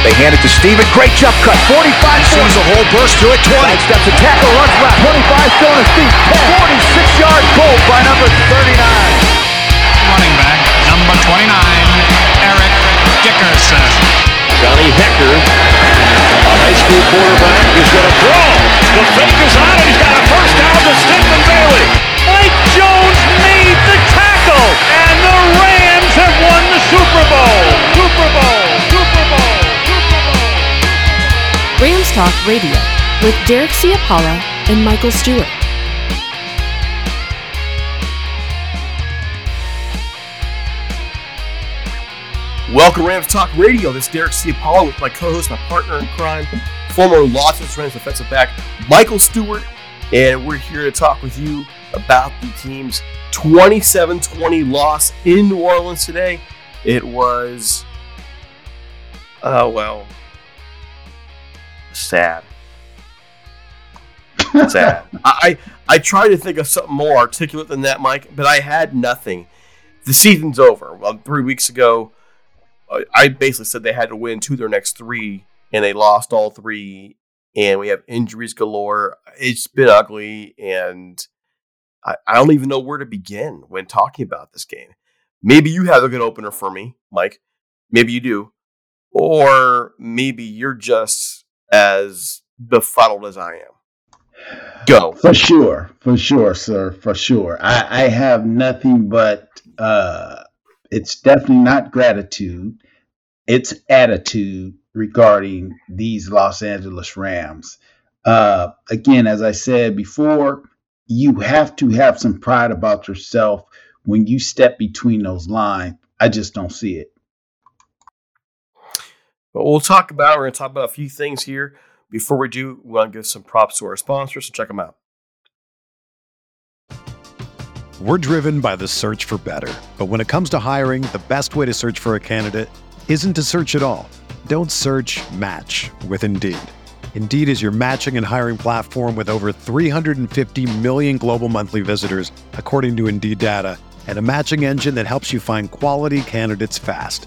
They 0.00 0.16
hand 0.16 0.32
it 0.32 0.40
to 0.40 0.48
Steven. 0.48 0.80
Great 0.96 1.12
jump 1.12 1.36
cut. 1.44 1.56
45 1.68 1.92
sees 2.24 2.54
a 2.56 2.64
hole, 2.72 2.86
burst 2.96 3.20
to 3.20 3.28
it. 3.36 3.40
20. 3.44 3.84
Steps 3.84 4.06
a 4.08 4.14
tackle, 4.16 4.48
runs 4.56 4.72
left. 4.80 4.96
25 5.04 5.60
still 5.60 5.72
on 5.76 5.80
his 5.84 5.92
feet. 5.92 6.12
46 6.32 7.20
yard 7.20 7.44
goal 7.52 7.76
by 7.84 8.00
number 8.08 8.28
39. 8.48 8.80
running 10.08 10.34
back, 10.40 10.58
number 10.88 11.14
29, 11.20 11.52
Eric 12.48 12.72
Dickerson. 13.22 13.84
Johnny 14.60 14.88
Hekker, 14.92 15.36
a 15.36 16.52
high 16.64 16.76
school 16.76 17.02
quarterback, 17.12 17.64
is 17.76 17.88
going 17.92 18.08
to 18.08 18.16
throw. 18.24 18.44
The 18.96 19.04
fake 19.16 19.38
is 19.44 19.54
on 19.56 19.68
it. 19.68 19.84
He's 19.84 20.00
got 20.00 20.12
a 20.16 20.24
first 20.32 20.54
down 20.56 20.76
to 20.80 20.92
Stephen 20.96 21.40
Bailey. 21.44 22.19
Radio 32.48 32.70
with 33.22 33.34
Derek 33.46 33.68
Ciapala 33.68 34.40
and 34.70 34.82
Michael 34.82 35.10
Stewart. 35.10 35.46
Welcome, 42.74 43.04
Rams 43.04 43.26
Talk 43.26 43.54
Radio. 43.58 43.92
This 43.92 44.06
is 44.06 44.12
Derek 44.12 44.32
Ciapala 44.32 44.86
with 44.86 44.98
my 44.98 45.10
co-host, 45.10 45.50
my 45.50 45.58
partner 45.68 45.98
in 45.98 46.06
crime, 46.16 46.46
former 46.92 47.18
Los 47.18 47.60
Angeles 47.60 47.76
Rams 47.76 47.92
defensive 47.92 48.30
back 48.30 48.48
Michael 48.88 49.18
Stewart, 49.18 49.62
and 50.14 50.46
we're 50.46 50.56
here 50.56 50.84
to 50.84 50.90
talk 50.90 51.20
with 51.20 51.38
you 51.38 51.64
about 51.92 52.32
the 52.40 52.50
team's 52.62 53.02
27-20 53.32 54.70
loss 54.70 55.12
in 55.26 55.50
New 55.50 55.60
Orleans 55.60 56.06
today. 56.06 56.40
It 56.86 57.04
was, 57.04 57.84
uh, 59.42 59.70
well, 59.72 60.06
sad. 61.92 62.44
Sad. 64.68 65.04
I 65.24 65.58
I 65.88 65.98
tried 65.98 66.28
to 66.28 66.36
think 66.36 66.58
of 66.58 66.66
something 66.66 66.92
more 66.94 67.16
articulate 67.16 67.68
than 67.68 67.82
that, 67.82 68.00
Mike, 68.00 68.34
but 68.34 68.46
I 68.46 68.60
had 68.60 68.96
nothing. 68.96 69.46
The 70.06 70.12
season's 70.14 70.58
over. 70.58 70.94
Well, 70.94 71.20
three 71.24 71.42
weeks 71.42 71.68
ago, 71.68 72.10
I- 72.90 73.04
I 73.14 73.28
basically 73.28 73.66
said 73.66 73.82
they 73.82 73.92
had 73.92 74.08
to 74.08 74.16
win 74.16 74.40
two 74.40 74.54
of 74.54 74.58
their 74.58 74.68
next 74.68 74.96
three, 74.96 75.44
and 75.72 75.84
they 75.84 75.92
lost 75.92 76.32
all 76.32 76.50
three. 76.50 77.16
And 77.54 77.78
we 77.78 77.88
have 77.88 78.02
injuries 78.08 78.54
galore. 78.54 79.16
It's 79.38 79.66
been 79.66 79.88
ugly, 79.88 80.54
and 80.58 81.24
I, 82.04 82.14
I 82.26 82.34
don't 82.34 82.52
even 82.52 82.68
know 82.68 82.78
where 82.78 82.98
to 82.98 83.06
begin 83.06 83.64
when 83.68 83.86
talking 83.86 84.24
about 84.24 84.52
this 84.52 84.64
game. 84.64 84.90
Maybe 85.42 85.70
you 85.70 85.84
have 85.84 86.02
a 86.02 86.08
good 86.08 86.20
opener 86.20 86.50
for 86.50 86.70
me, 86.70 86.96
Mike. 87.12 87.40
Maybe 87.90 88.12
you 88.12 88.20
do, 88.20 88.52
or 89.12 89.92
maybe 89.98 90.44
you're 90.44 90.74
just 90.74 91.39
as 91.70 92.42
befuddled 92.58 93.26
as 93.26 93.36
I 93.36 93.54
am. 93.54 94.86
Go. 94.86 95.12
For 95.12 95.34
sure, 95.34 95.90
for 96.00 96.16
sure, 96.16 96.54
sir, 96.54 96.92
for 96.92 97.14
sure. 97.14 97.58
I, 97.60 98.04
I 98.04 98.08
have 98.08 98.46
nothing 98.46 99.08
but 99.08 99.48
uh, 99.78 100.44
it's 100.90 101.20
definitely 101.20 101.56
not 101.56 101.92
gratitude. 101.92 102.78
It's 103.46 103.74
attitude 103.88 104.74
regarding 104.94 105.78
these 105.88 106.28
Los 106.30 106.62
Angeles 106.62 107.16
Rams. 107.16 107.78
Uh, 108.24 108.70
again, 108.90 109.26
as 109.26 109.42
I 109.42 109.52
said 109.52 109.96
before, 109.96 110.62
you 111.06 111.40
have 111.40 111.76
to 111.76 111.88
have 111.90 112.18
some 112.18 112.40
pride 112.40 112.70
about 112.70 113.08
yourself 113.08 113.64
when 114.04 114.26
you 114.26 114.38
step 114.38 114.78
between 114.78 115.22
those 115.22 115.48
lines. 115.48 115.96
I 116.18 116.28
just 116.28 116.54
don't 116.54 116.72
see 116.72 116.96
it. 116.96 117.12
But 119.52 119.64
we'll 119.64 119.80
talk 119.80 120.10
about. 120.10 120.36
We're 120.36 120.44
going 120.44 120.52
to 120.52 120.58
talk 120.58 120.70
about 120.70 120.84
a 120.84 120.92
few 120.92 121.08
things 121.08 121.44
here. 121.44 121.76
Before 122.10 122.38
we 122.38 122.48
do, 122.48 122.80
we 122.84 122.92
want 122.92 123.12
to 123.12 123.18
give 123.18 123.26
some 123.26 123.42
props 123.42 123.78
to 123.78 123.86
our 123.86 123.96
sponsors. 123.96 124.46
So 124.46 124.52
check 124.52 124.68
them 124.68 124.80
out. 124.80 124.96
We're 128.00 128.18
driven 128.18 128.60
by 128.60 128.76
the 128.76 128.88
search 128.88 129.26
for 129.26 129.36
better. 129.36 129.72
But 129.98 130.06
when 130.06 130.22
it 130.22 130.28
comes 130.28 130.48
to 130.50 130.58
hiring, 130.58 131.02
the 131.02 131.20
best 131.28 131.54
way 131.54 131.66
to 131.66 131.74
search 131.74 131.98
for 131.98 132.14
a 132.14 132.20
candidate 132.20 132.70
isn't 133.08 133.34
to 133.34 133.42
search 133.42 133.74
at 133.74 133.82
all. 133.82 134.08
Don't 134.46 134.72
search 134.72 135.20
match 135.32 135.90
with 136.08 136.24
Indeed. 136.24 136.56
Indeed 137.14 137.50
is 137.50 137.60
your 137.60 137.72
matching 137.72 138.16
and 138.16 138.24
hiring 138.24 138.56
platform 138.56 139.16
with 139.16 139.28
over 139.28 139.52
350 139.52 140.78
million 140.78 141.18
global 141.18 141.50
monthly 141.50 141.82
visitors, 141.82 142.32
according 142.54 142.96
to 142.96 143.06
Indeed 143.06 143.38
data, 143.38 143.78
and 144.06 144.16
a 144.18 144.22
matching 144.22 144.64
engine 144.64 144.94
that 144.94 145.06
helps 145.06 145.30
you 145.30 145.38
find 145.38 145.70
quality 145.70 146.22
candidates 146.22 146.78
fast. 146.78 147.26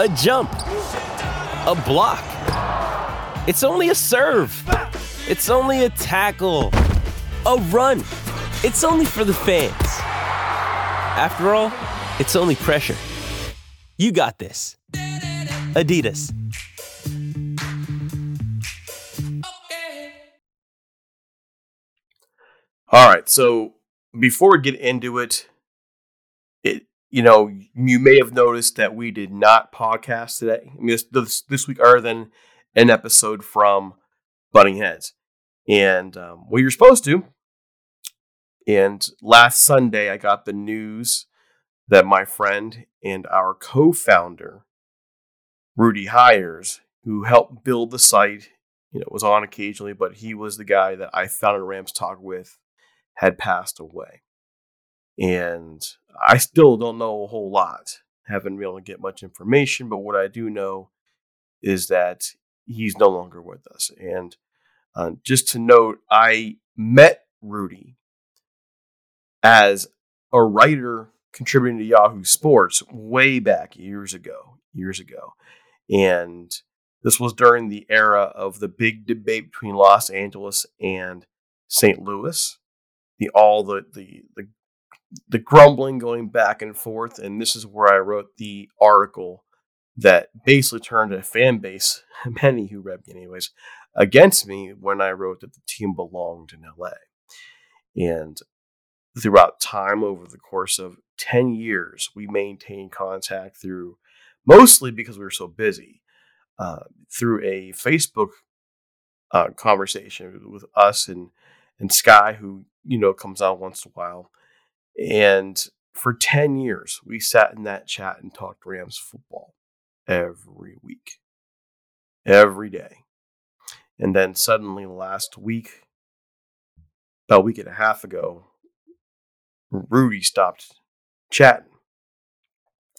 a 0.00 0.08
jump, 0.08 0.50
a 1.66 1.82
block. 1.84 2.24
It's 3.46 3.62
only 3.62 3.90
a 3.90 3.94
serve. 3.94 4.50
It's 5.28 5.50
only 5.50 5.84
a 5.84 5.90
tackle, 5.90 6.70
a 7.44 7.56
run. 7.68 7.98
It's 8.64 8.82
only 8.82 9.04
for 9.04 9.24
the 9.24 9.34
fans. 9.34 9.74
After 11.18 11.54
all, 11.54 11.70
it's 12.18 12.34
only 12.34 12.56
pressure. 12.56 12.96
You 13.98 14.10
got 14.10 14.38
this. 14.38 14.78
Adidas. 15.74 16.32
All 22.88 23.06
right, 23.06 23.28
so 23.28 23.74
before 24.18 24.52
we 24.52 24.62
get 24.62 24.76
into 24.76 25.18
it, 25.18 25.46
it 26.64 26.86
you 27.10 27.22
know 27.22 27.50
you 27.74 27.98
may 27.98 28.16
have 28.18 28.32
noticed 28.32 28.76
that 28.76 28.94
we 28.94 29.10
did 29.10 29.32
not 29.32 29.72
podcast 29.72 30.38
today. 30.38 30.70
I 30.72 30.76
mean, 30.76 30.88
this 30.88 31.04
this, 31.10 31.42
this 31.42 31.68
week, 31.68 31.80
other 31.80 32.00
than 32.00 32.30
an 32.74 32.90
episode 32.90 33.44
from 33.44 33.94
Butting 34.52 34.76
Heads, 34.76 35.14
and 35.68 36.16
um, 36.16 36.44
well, 36.48 36.60
you're 36.60 36.70
supposed 36.70 37.04
to. 37.04 37.24
And 38.66 39.04
last 39.20 39.64
Sunday, 39.64 40.10
I 40.10 40.16
got 40.16 40.44
the 40.44 40.52
news 40.52 41.26
that 41.88 42.06
my 42.06 42.24
friend 42.24 42.86
and 43.02 43.26
our 43.26 43.54
co-founder, 43.54 44.64
Rudy 45.76 46.06
Hires, 46.06 46.80
who 47.02 47.24
helped 47.24 47.64
build 47.64 47.90
the 47.90 47.98
site, 47.98 48.50
you 48.92 49.00
know, 49.00 49.06
was 49.10 49.24
on 49.24 49.42
occasionally, 49.42 49.92
but 49.92 50.16
he 50.16 50.34
was 50.34 50.56
the 50.56 50.64
guy 50.64 50.94
that 50.94 51.10
I 51.12 51.26
founded 51.26 51.62
Rams 51.62 51.90
Talk 51.90 52.18
with 52.20 52.58
had 53.14 53.38
passed 53.38 53.80
away. 53.80 54.22
And 55.20 55.82
I 56.26 56.38
still 56.38 56.76
don't 56.76 56.98
know 56.98 57.22
a 57.22 57.26
whole 57.26 57.50
lot. 57.50 57.98
Haven't 58.26 58.56
been 58.56 58.64
able 58.64 58.78
to 58.78 58.82
get 58.82 59.00
much 59.00 59.22
information, 59.22 59.88
but 59.88 59.98
what 59.98 60.16
I 60.16 60.28
do 60.28 60.48
know 60.48 60.90
is 61.62 61.88
that 61.88 62.22
he's 62.64 62.96
no 62.96 63.08
longer 63.08 63.42
with 63.42 63.66
us. 63.66 63.90
And 63.98 64.36
uh, 64.96 65.12
just 65.22 65.48
to 65.48 65.58
note, 65.58 65.98
I 66.10 66.56
met 66.76 67.24
Rudy 67.42 67.96
as 69.42 69.88
a 70.32 70.42
writer 70.42 71.10
contributing 71.32 71.78
to 71.78 71.84
Yahoo 71.84 72.24
Sports 72.24 72.82
way 72.90 73.40
back 73.40 73.76
years 73.76 74.14
ago, 74.14 74.58
years 74.72 75.00
ago. 75.00 75.34
And 75.90 76.50
this 77.02 77.20
was 77.20 77.32
during 77.32 77.68
the 77.68 77.86
era 77.90 78.22
of 78.34 78.60
the 78.60 78.68
big 78.68 79.06
debate 79.06 79.50
between 79.50 79.74
Los 79.74 80.08
Angeles 80.08 80.66
and 80.80 81.26
St. 81.68 82.00
Louis 82.00 82.58
the 83.20 83.28
all 83.34 83.62
the 83.62 83.84
the 83.94 84.22
the 84.34 84.48
the 85.28 85.38
grumbling 85.38 85.98
going 85.98 86.28
back 86.28 86.62
and 86.62 86.76
forth, 86.76 87.18
and 87.18 87.40
this 87.40 87.56
is 87.56 87.66
where 87.66 87.92
I 87.92 87.98
wrote 87.98 88.36
the 88.36 88.68
article 88.80 89.44
that 89.96 90.28
basically 90.44 90.80
turned 90.80 91.12
a 91.12 91.22
fan 91.22 91.58
base, 91.58 92.02
many 92.42 92.68
who 92.68 92.80
read 92.80 93.00
me 93.06 93.14
anyways, 93.14 93.50
against 93.96 94.46
me 94.46 94.72
when 94.78 95.00
I 95.00 95.10
wrote 95.10 95.40
that 95.40 95.52
the 95.52 95.60
team 95.66 95.94
belonged 95.94 96.52
in 96.52 96.62
LA. 96.78 96.90
And 97.96 98.38
throughout 99.20 99.60
time, 99.60 100.04
over 100.04 100.26
the 100.26 100.38
course 100.38 100.78
of 100.78 100.98
10 101.18 101.54
years, 101.54 102.10
we 102.14 102.26
maintained 102.26 102.92
contact 102.92 103.56
through 103.60 103.98
mostly 104.46 104.90
because 104.90 105.18
we 105.18 105.24
were 105.24 105.30
so 105.30 105.48
busy, 105.48 106.02
uh, 106.58 106.84
through 107.12 107.44
a 107.44 107.72
Facebook 107.72 108.30
uh, 109.32 109.48
conversation 109.56 110.50
with 110.50 110.64
us 110.74 111.08
and 111.08 111.30
and 111.78 111.90
Sky, 111.90 112.36
who 112.38 112.66
you 112.84 112.98
know 112.98 113.12
comes 113.12 113.40
out 113.40 113.58
once 113.58 113.84
in 113.84 113.90
a 113.90 113.98
while. 113.98 114.30
And 115.00 115.62
for 115.94 116.12
10 116.12 116.56
years, 116.56 117.00
we 117.04 117.18
sat 117.18 117.54
in 117.54 117.62
that 117.64 117.86
chat 117.86 118.18
and 118.22 118.32
talked 118.34 118.66
Rams 118.66 118.98
football 118.98 119.54
every 120.06 120.76
week, 120.82 121.18
every 122.26 122.68
day. 122.68 122.98
And 123.98 124.14
then 124.14 124.34
suddenly, 124.34 124.86
last 124.86 125.38
week, 125.38 125.82
about 127.28 127.40
a 127.40 127.44
week 127.44 127.58
and 127.58 127.68
a 127.68 127.72
half 127.72 128.04
ago, 128.04 128.46
Rudy 129.70 130.20
stopped 130.20 130.74
chatting. 131.30 131.66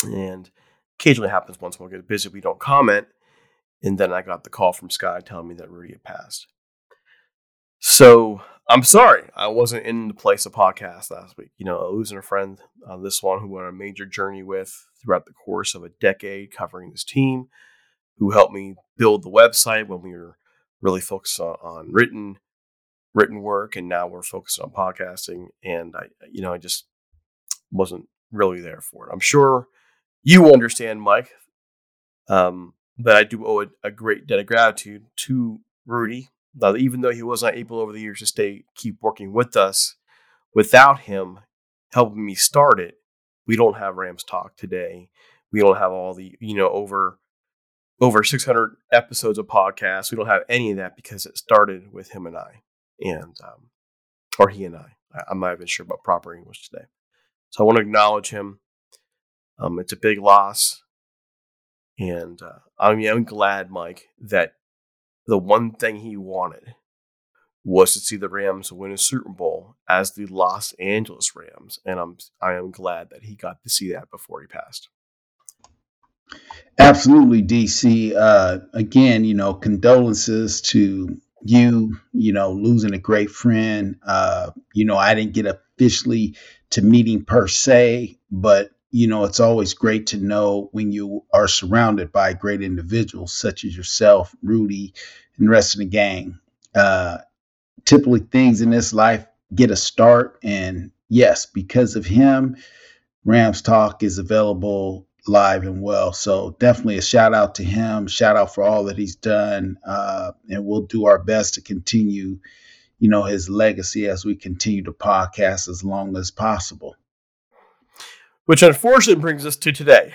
And 0.03 0.49
occasionally 0.99 1.29
happens 1.29 1.61
once 1.61 1.79
we'll 1.79 1.89
get 1.89 2.07
busy, 2.07 2.29
we 2.29 2.41
don't 2.41 2.59
comment. 2.59 3.07
And 3.83 3.97
then 3.97 4.13
I 4.13 4.21
got 4.21 4.43
the 4.43 4.49
call 4.49 4.73
from 4.73 4.89
Sky 4.89 5.21
telling 5.21 5.47
me 5.47 5.55
that 5.55 5.69
Rudy 5.69 5.93
had 5.93 6.03
passed. 6.03 6.47
So 7.83 8.41
I'm 8.69 8.83
sorry 8.83 9.23
I 9.35 9.47
wasn't 9.47 9.87
in 9.87 10.07
the 10.07 10.13
place 10.13 10.45
of 10.45 10.53
podcast 10.53 11.09
last 11.09 11.35
week. 11.35 11.49
You 11.57 11.65
know, 11.65 11.89
losing 11.89 12.19
a 12.19 12.21
friend, 12.21 12.59
uh, 12.87 12.97
this 12.97 13.23
one 13.23 13.39
who 13.39 13.47
went 13.47 13.65
on 13.65 13.73
a 13.73 13.75
major 13.75 14.05
journey 14.05 14.43
with 14.43 14.85
throughout 15.01 15.25
the 15.25 15.33
course 15.33 15.73
of 15.73 15.83
a 15.83 15.89
decade 15.99 16.55
covering 16.55 16.91
this 16.91 17.03
team, 17.03 17.47
who 18.17 18.31
helped 18.31 18.53
me 18.53 18.75
build 18.97 19.23
the 19.23 19.31
website 19.31 19.87
when 19.87 20.03
we 20.03 20.11
were 20.11 20.37
really 20.79 21.01
focused 21.01 21.39
on, 21.39 21.55
on 21.63 21.91
written 21.91 22.37
written 23.15 23.41
work, 23.41 23.75
and 23.75 23.89
now 23.89 24.05
we're 24.05 24.21
focused 24.21 24.59
on 24.59 24.69
podcasting. 24.69 25.47
And 25.63 25.95
I, 25.95 26.05
you 26.31 26.43
know, 26.43 26.53
I 26.53 26.59
just 26.59 26.85
wasn't 27.71 28.07
really 28.31 28.61
there 28.61 28.79
for 28.79 29.07
it. 29.07 29.11
I'm 29.11 29.19
sure 29.19 29.67
you 30.21 30.53
understand, 30.53 31.01
Mike, 31.01 31.31
um, 32.29 32.75
I 33.07 33.23
do 33.23 33.43
owe 33.43 33.61
a, 33.63 33.67
a 33.83 33.89
great 33.89 34.27
debt 34.27 34.37
of 34.37 34.45
gratitude 34.45 35.05
to 35.25 35.61
Rudy 35.87 36.29
now, 36.55 36.75
even 36.75 37.01
though 37.01 37.11
he 37.11 37.23
was 37.23 37.43
not 37.43 37.55
able 37.55 37.79
over 37.79 37.93
the 37.93 38.01
years 38.01 38.19
to 38.19 38.25
stay, 38.25 38.65
keep 38.75 38.97
working 39.01 39.31
with 39.31 39.55
us, 39.55 39.95
without 40.53 41.01
him 41.01 41.39
helping 41.93 42.25
me 42.25 42.35
start 42.35 42.79
it, 42.79 42.95
we 43.47 43.55
don't 43.55 43.77
have 43.77 43.97
Rams 43.97 44.23
Talk 44.23 44.55
today. 44.55 45.09
We 45.51 45.59
don't 45.59 45.77
have 45.77 45.91
all 45.91 46.13
the, 46.13 46.35
you 46.39 46.55
know, 46.55 46.69
over 46.69 47.19
over 47.99 48.23
600 48.23 48.77
episodes 48.91 49.37
of 49.37 49.45
podcasts. 49.45 50.11
We 50.11 50.17
don't 50.17 50.27
have 50.27 50.41
any 50.49 50.71
of 50.71 50.77
that 50.77 50.95
because 50.95 51.25
it 51.27 51.37
started 51.37 51.93
with 51.93 52.11
him 52.11 52.25
and 52.25 52.35
I, 52.35 52.63
and 52.99 53.37
um, 53.43 53.69
or 54.39 54.49
he 54.49 54.65
and 54.65 54.75
I. 54.75 54.93
I'm 55.29 55.39
not 55.39 55.53
even 55.53 55.67
sure 55.67 55.83
about 55.83 56.03
proper 56.03 56.33
English 56.33 56.69
today. 56.69 56.85
So 57.49 57.63
I 57.63 57.65
want 57.65 57.77
to 57.77 57.83
acknowledge 57.83 58.29
him. 58.29 58.59
Um, 59.59 59.77
it's 59.77 59.91
a 59.91 59.97
big 59.97 60.19
loss, 60.19 60.81
and 61.99 62.41
uh, 62.41 62.59
I 62.79 62.95
mean, 62.95 63.09
I'm 63.09 63.23
glad, 63.23 63.69
Mike, 63.69 64.07
that 64.19 64.53
the 65.31 65.37
one 65.37 65.71
thing 65.71 65.95
he 65.95 66.17
wanted 66.17 66.75
was 67.63 67.93
to 67.93 67.99
see 67.99 68.17
the 68.17 68.27
Rams 68.27 68.69
win 68.69 68.91
a 68.91 68.97
Super 68.97 69.29
Bowl 69.29 69.77
as 69.87 70.11
the 70.11 70.25
Los 70.25 70.73
Angeles 70.73 71.31
Rams, 71.33 71.79
and 71.85 72.01
I'm 72.01 72.17
I 72.41 72.55
am 72.55 72.69
glad 72.71 73.11
that 73.11 73.23
he 73.23 73.35
got 73.35 73.63
to 73.63 73.69
see 73.69 73.93
that 73.93 74.11
before 74.11 74.41
he 74.41 74.47
passed. 74.47 74.89
Absolutely, 76.77 77.43
DC. 77.43 78.13
Uh, 78.13 78.59
again, 78.73 79.23
you 79.23 79.33
know, 79.33 79.53
condolences 79.53 80.59
to 80.63 81.17
you. 81.43 81.97
You 82.11 82.33
know, 82.33 82.51
losing 82.51 82.93
a 82.93 82.99
great 82.99 83.29
friend. 83.29 83.95
Uh, 84.05 84.51
you 84.73 84.83
know, 84.83 84.97
I 84.97 85.15
didn't 85.15 85.33
get 85.33 85.45
officially 85.45 86.35
to 86.71 86.81
meeting 86.81 87.23
per 87.23 87.47
se, 87.47 88.19
but 88.29 88.71
you 88.91 89.07
know, 89.07 89.23
it's 89.23 89.39
always 89.39 89.73
great 89.73 90.07
to 90.07 90.17
know 90.17 90.69
when 90.73 90.91
you 90.91 91.23
are 91.33 91.47
surrounded 91.47 92.11
by 92.11 92.33
great 92.33 92.61
individuals 92.61 93.33
such 93.33 93.63
as 93.63 93.75
yourself, 93.75 94.35
Rudy, 94.43 94.93
and 95.37 95.47
the 95.47 95.51
rest 95.51 95.73
of 95.73 95.79
the 95.79 95.85
gang. 95.85 96.39
Uh, 96.75 97.19
typically, 97.85 98.19
things 98.19 98.61
in 98.61 98.69
this 98.69 98.93
life 98.93 99.25
get 99.55 99.71
a 99.71 99.77
start. 99.77 100.39
And 100.43 100.91
yes, 101.07 101.45
because 101.45 101.95
of 101.95 102.05
him, 102.05 102.57
Rams 103.23 103.61
Talk 103.61 104.03
is 104.03 104.17
available 104.17 105.07
live 105.25 105.63
and 105.63 105.81
well. 105.81 106.11
So 106.11 106.57
definitely 106.59 106.97
a 106.97 107.01
shout 107.01 107.33
out 107.33 107.55
to 107.55 107.63
him. 107.63 108.07
Shout 108.07 108.35
out 108.35 108.53
for 108.53 108.63
all 108.63 108.85
that 108.85 108.97
he's 108.97 109.15
done. 109.15 109.77
Uh, 109.85 110.31
and 110.49 110.65
we'll 110.65 110.81
do 110.81 111.05
our 111.05 111.19
best 111.19 111.53
to 111.53 111.61
continue, 111.61 112.39
you 112.99 113.09
know, 113.09 113.23
his 113.23 113.47
legacy 113.47 114.07
as 114.07 114.25
we 114.25 114.35
continue 114.35 114.83
to 114.83 114.91
podcast 114.91 115.69
as 115.69 115.83
long 115.83 116.17
as 116.17 116.31
possible 116.31 116.95
which 118.45 118.63
unfortunately 118.63 119.21
brings 119.21 119.45
us 119.45 119.55
to 119.57 119.71
today. 119.71 120.13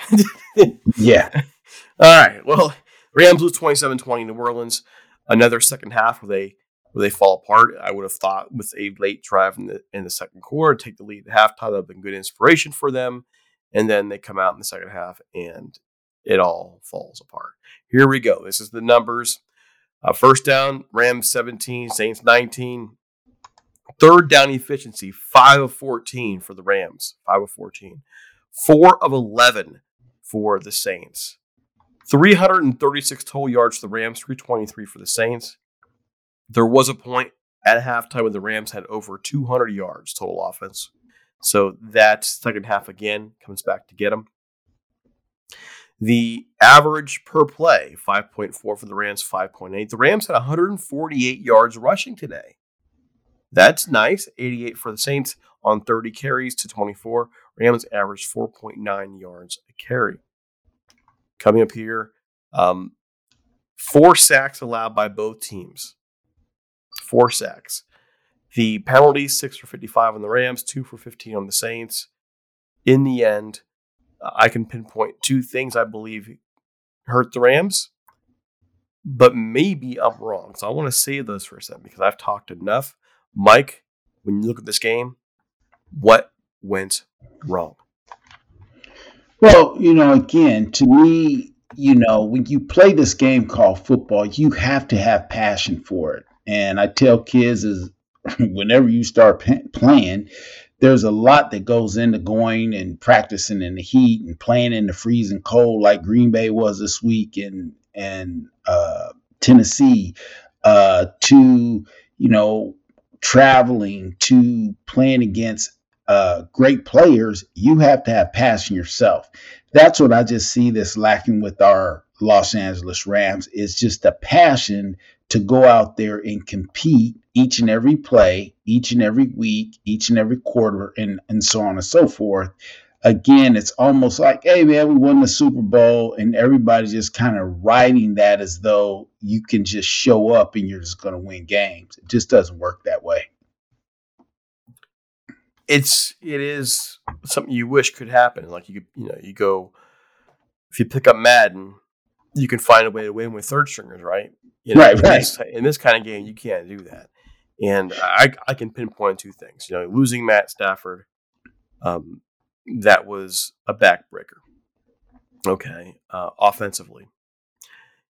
yeah. 0.96 1.42
All 1.98 2.26
right. 2.26 2.44
Well, 2.44 2.74
Rams 3.14 3.40
lose 3.40 3.58
27-20 3.58 4.26
New 4.26 4.34
Orleans. 4.34 4.82
Another 5.28 5.60
second 5.60 5.92
half 5.92 6.22
where 6.22 6.28
they 6.28 6.56
where 6.92 7.02
they 7.02 7.10
fall 7.10 7.42
apart. 7.44 7.74
I 7.80 7.90
would 7.90 8.04
have 8.04 8.12
thought 8.12 8.54
with 8.54 8.72
a 8.78 8.94
late 8.98 9.22
drive 9.22 9.58
in 9.58 9.66
the 9.66 9.82
in 9.92 10.04
the 10.04 10.10
second 10.10 10.40
quarter, 10.42 10.76
take 10.76 10.96
the 10.96 11.04
lead 11.04 11.26
at 11.28 11.36
halftime, 11.36 11.56
that 11.60 11.70
would 11.72 11.76
have 11.78 11.88
been 11.88 12.00
good 12.00 12.14
inspiration 12.14 12.72
for 12.72 12.90
them. 12.90 13.26
And 13.72 13.90
then 13.90 14.08
they 14.08 14.18
come 14.18 14.38
out 14.38 14.54
in 14.54 14.58
the 14.58 14.64
second 14.64 14.90
half 14.90 15.20
and 15.34 15.78
it 16.24 16.40
all 16.40 16.80
falls 16.82 17.20
apart. 17.20 17.52
Here 17.88 18.08
we 18.08 18.20
go. 18.20 18.42
This 18.44 18.60
is 18.60 18.70
the 18.70 18.80
numbers. 18.80 19.40
Uh, 20.02 20.12
first 20.12 20.44
down, 20.44 20.84
Rams 20.92 21.30
17, 21.30 21.90
Saints 21.90 22.22
19. 22.22 22.96
Third 23.98 24.28
down 24.28 24.50
efficiency, 24.50 25.10
5 25.10 25.62
of 25.62 25.74
14 25.74 26.40
for 26.40 26.54
the 26.54 26.62
Rams. 26.62 27.14
5 27.26 27.42
of 27.42 27.50
14. 27.50 28.02
4 28.66 29.02
of 29.02 29.12
11 29.12 29.80
for 30.22 30.58
the 30.58 30.72
Saints. 30.72 31.38
336 32.08 33.24
total 33.24 33.48
yards 33.48 33.78
for 33.78 33.86
the 33.86 33.92
Rams, 33.92 34.20
323 34.20 34.86
for 34.86 34.98
the 34.98 35.06
Saints. 35.06 35.56
There 36.48 36.66
was 36.66 36.88
a 36.88 36.94
point 36.94 37.32
at 37.64 37.82
halftime 37.82 38.24
when 38.24 38.32
the 38.32 38.40
Rams 38.40 38.70
had 38.70 38.86
over 38.86 39.18
200 39.18 39.68
yards 39.68 40.14
total 40.14 40.46
offense. 40.46 40.90
So 41.42 41.76
that 41.80 42.24
second 42.24 42.66
half 42.66 42.88
again 42.88 43.32
comes 43.44 43.62
back 43.62 43.88
to 43.88 43.94
get 43.94 44.10
them. 44.10 44.26
The 46.00 46.46
average 46.60 47.24
per 47.24 47.44
play, 47.44 47.96
5.4 48.06 48.54
for 48.54 48.76
the 48.86 48.94
Rams, 48.94 49.22
5.8. 49.22 49.88
The 49.88 49.96
Rams 49.96 50.26
had 50.26 50.34
148 50.34 51.40
yards 51.40 51.76
rushing 51.78 52.14
today. 52.14 52.56
That's 53.52 53.88
nice. 53.88 54.28
88 54.38 54.76
for 54.76 54.90
the 54.92 54.98
Saints 54.98 55.36
on 55.64 55.80
30 55.80 56.10
carries 56.10 56.54
to 56.56 56.68
24. 56.68 57.28
Rams 57.58 57.84
averaged 57.92 58.32
4.9 58.32 59.20
yards 59.20 59.58
a 59.68 59.72
carry. 59.82 60.18
Coming 61.38 61.62
up 61.62 61.72
here, 61.72 62.12
um, 62.52 62.92
four 63.76 64.16
sacks 64.16 64.60
allowed 64.60 64.94
by 64.94 65.08
both 65.08 65.40
teams. 65.40 65.96
Four 67.02 67.30
sacks. 67.30 67.84
The 68.54 68.78
penalties, 68.80 69.38
six 69.38 69.56
for 69.56 69.66
55 69.66 70.14
on 70.14 70.22
the 70.22 70.28
Rams, 70.28 70.62
two 70.62 70.82
for 70.82 70.96
15 70.96 71.36
on 71.36 71.46
the 71.46 71.52
Saints. 71.52 72.08
In 72.84 73.04
the 73.04 73.24
end, 73.24 73.60
I 74.34 74.48
can 74.48 74.64
pinpoint 74.64 75.16
two 75.22 75.42
things 75.42 75.76
I 75.76 75.84
believe 75.84 76.30
hurt 77.06 77.32
the 77.32 77.40
Rams, 77.40 77.90
but 79.04 79.36
maybe 79.36 80.00
I'm 80.00 80.18
wrong. 80.18 80.54
So 80.56 80.66
I 80.66 80.70
want 80.70 80.86
to 80.86 80.92
save 80.92 81.26
those 81.26 81.44
for 81.44 81.56
a 81.56 81.62
second 81.62 81.82
because 81.82 82.00
I've 82.00 82.16
talked 82.16 82.50
enough. 82.50 82.96
Mike, 83.36 83.84
when 84.22 84.42
you 84.42 84.48
look 84.48 84.58
at 84.58 84.64
this 84.64 84.78
game, 84.78 85.16
what 86.00 86.32
went 86.62 87.04
wrong? 87.44 87.76
Well, 89.40 89.76
you 89.78 89.92
know, 89.92 90.14
again, 90.14 90.72
to 90.72 90.86
me, 90.86 91.52
you 91.74 91.94
know, 91.94 92.24
when 92.24 92.46
you 92.46 92.60
play 92.60 92.94
this 92.94 93.12
game 93.12 93.46
called 93.46 93.86
football, 93.86 94.24
you 94.24 94.50
have 94.52 94.88
to 94.88 94.96
have 94.96 95.28
passion 95.28 95.84
for 95.84 96.16
it. 96.16 96.24
And 96.46 96.80
I 96.80 96.86
tell 96.86 97.22
kids 97.22 97.62
is 97.62 97.90
whenever 98.40 98.88
you 98.88 99.04
start 99.04 99.44
playing, 99.74 100.30
there's 100.80 101.04
a 101.04 101.10
lot 101.10 101.50
that 101.50 101.66
goes 101.66 101.98
into 101.98 102.18
going 102.18 102.74
and 102.74 102.98
practicing 102.98 103.60
in 103.60 103.74
the 103.74 103.82
heat 103.82 104.22
and 104.22 104.40
playing 104.40 104.72
in 104.72 104.86
the 104.86 104.92
freezing 104.94 105.42
cold 105.42 105.82
like 105.82 106.02
Green 106.02 106.30
Bay 106.30 106.48
was 106.48 106.78
this 106.78 107.02
week 107.02 107.36
and 107.36 107.72
and 107.94 108.46
uh, 108.66 109.08
Tennessee 109.40 110.14
uh, 110.64 111.06
to 111.20 111.84
you 112.18 112.28
know 112.28 112.74
traveling 113.26 114.14
to 114.20 114.72
playing 114.86 115.20
against 115.20 115.72
uh, 116.06 116.42
great 116.52 116.84
players. 116.84 117.44
You 117.56 117.80
have 117.80 118.04
to 118.04 118.12
have 118.12 118.32
passion 118.32 118.76
yourself. 118.76 119.28
That's 119.72 119.98
what 119.98 120.12
I 120.12 120.22
just 120.22 120.52
see 120.52 120.70
this 120.70 120.96
lacking 120.96 121.40
with 121.40 121.60
our 121.60 122.04
Los 122.20 122.54
Angeles 122.54 123.04
Rams 123.04 123.48
is 123.48 123.74
just 123.74 124.02
the 124.02 124.12
passion 124.12 124.96
to 125.30 125.40
go 125.40 125.64
out 125.64 125.96
there 125.96 126.18
and 126.18 126.46
compete 126.46 127.16
each 127.34 127.58
and 127.58 127.68
every 127.68 127.96
play, 127.96 128.54
each 128.64 128.92
and 128.92 129.02
every 129.02 129.26
week, 129.26 129.76
each 129.84 130.08
and 130.08 130.20
every 130.20 130.36
quarter, 130.36 130.92
and, 130.96 131.18
and 131.28 131.42
so 131.42 131.62
on 131.62 131.74
and 131.74 131.84
so 131.84 132.06
forth. 132.06 132.50
Again, 133.06 133.54
it's 133.54 133.70
almost 133.72 134.18
like, 134.18 134.40
hey, 134.42 134.64
man, 134.64 134.88
we 134.88 134.94
won 134.96 135.20
the 135.20 135.28
Super 135.28 135.62
Bowl, 135.62 136.14
and 136.14 136.34
everybody's 136.34 136.90
just 136.90 137.14
kind 137.14 137.38
of 137.38 137.62
riding 137.62 138.16
that 138.16 138.40
as 138.40 138.58
though 138.58 139.08
you 139.20 139.44
can 139.44 139.64
just 139.64 139.88
show 139.88 140.30
up 140.32 140.56
and 140.56 140.68
you're 140.68 140.80
just 140.80 141.00
going 141.00 141.12
to 141.12 141.18
win 141.20 141.44
games. 141.44 141.96
It 141.98 142.08
just 142.08 142.28
doesn't 142.28 142.58
work 142.58 142.82
that 142.84 143.04
way. 143.04 143.26
It's 145.68 146.14
it 146.20 146.40
is 146.40 146.98
something 147.24 147.52
you 147.52 147.68
wish 147.68 147.94
could 147.94 148.08
happen. 148.08 148.48
Like 148.48 148.68
you 148.68 148.82
you 148.96 149.06
know 149.06 149.18
you 149.22 149.32
go 149.32 149.72
if 150.70 150.80
you 150.80 150.84
pick 150.84 151.06
up 151.06 151.16
Madden, 151.16 151.74
you 152.34 152.48
can 152.48 152.58
find 152.58 152.88
a 152.88 152.90
way 152.90 153.04
to 153.04 153.12
win 153.12 153.32
with 153.32 153.44
third 153.44 153.68
stringers, 153.68 154.02
right? 154.02 154.30
You 154.64 154.74
know, 154.74 154.82
right, 154.82 154.96
in 154.96 155.00
right. 155.02 155.18
This, 155.18 155.38
in 155.52 155.62
this 155.62 155.78
kind 155.78 155.96
of 155.96 156.04
game, 156.04 156.26
you 156.26 156.34
can't 156.34 156.68
do 156.68 156.78
that. 156.78 157.08
And 157.62 157.92
I, 158.02 158.32
I 158.48 158.54
can 158.54 158.72
pinpoint 158.72 159.20
two 159.20 159.32
things. 159.32 159.68
You 159.70 159.76
know, 159.76 159.86
losing 159.86 160.26
Matt 160.26 160.50
Stafford, 160.50 161.04
um, 161.82 162.20
that 162.80 163.06
was 163.06 163.52
a 163.66 163.74
backbreaker. 163.74 164.40
Okay, 165.46 165.96
uh, 166.10 166.30
offensively, 166.40 167.08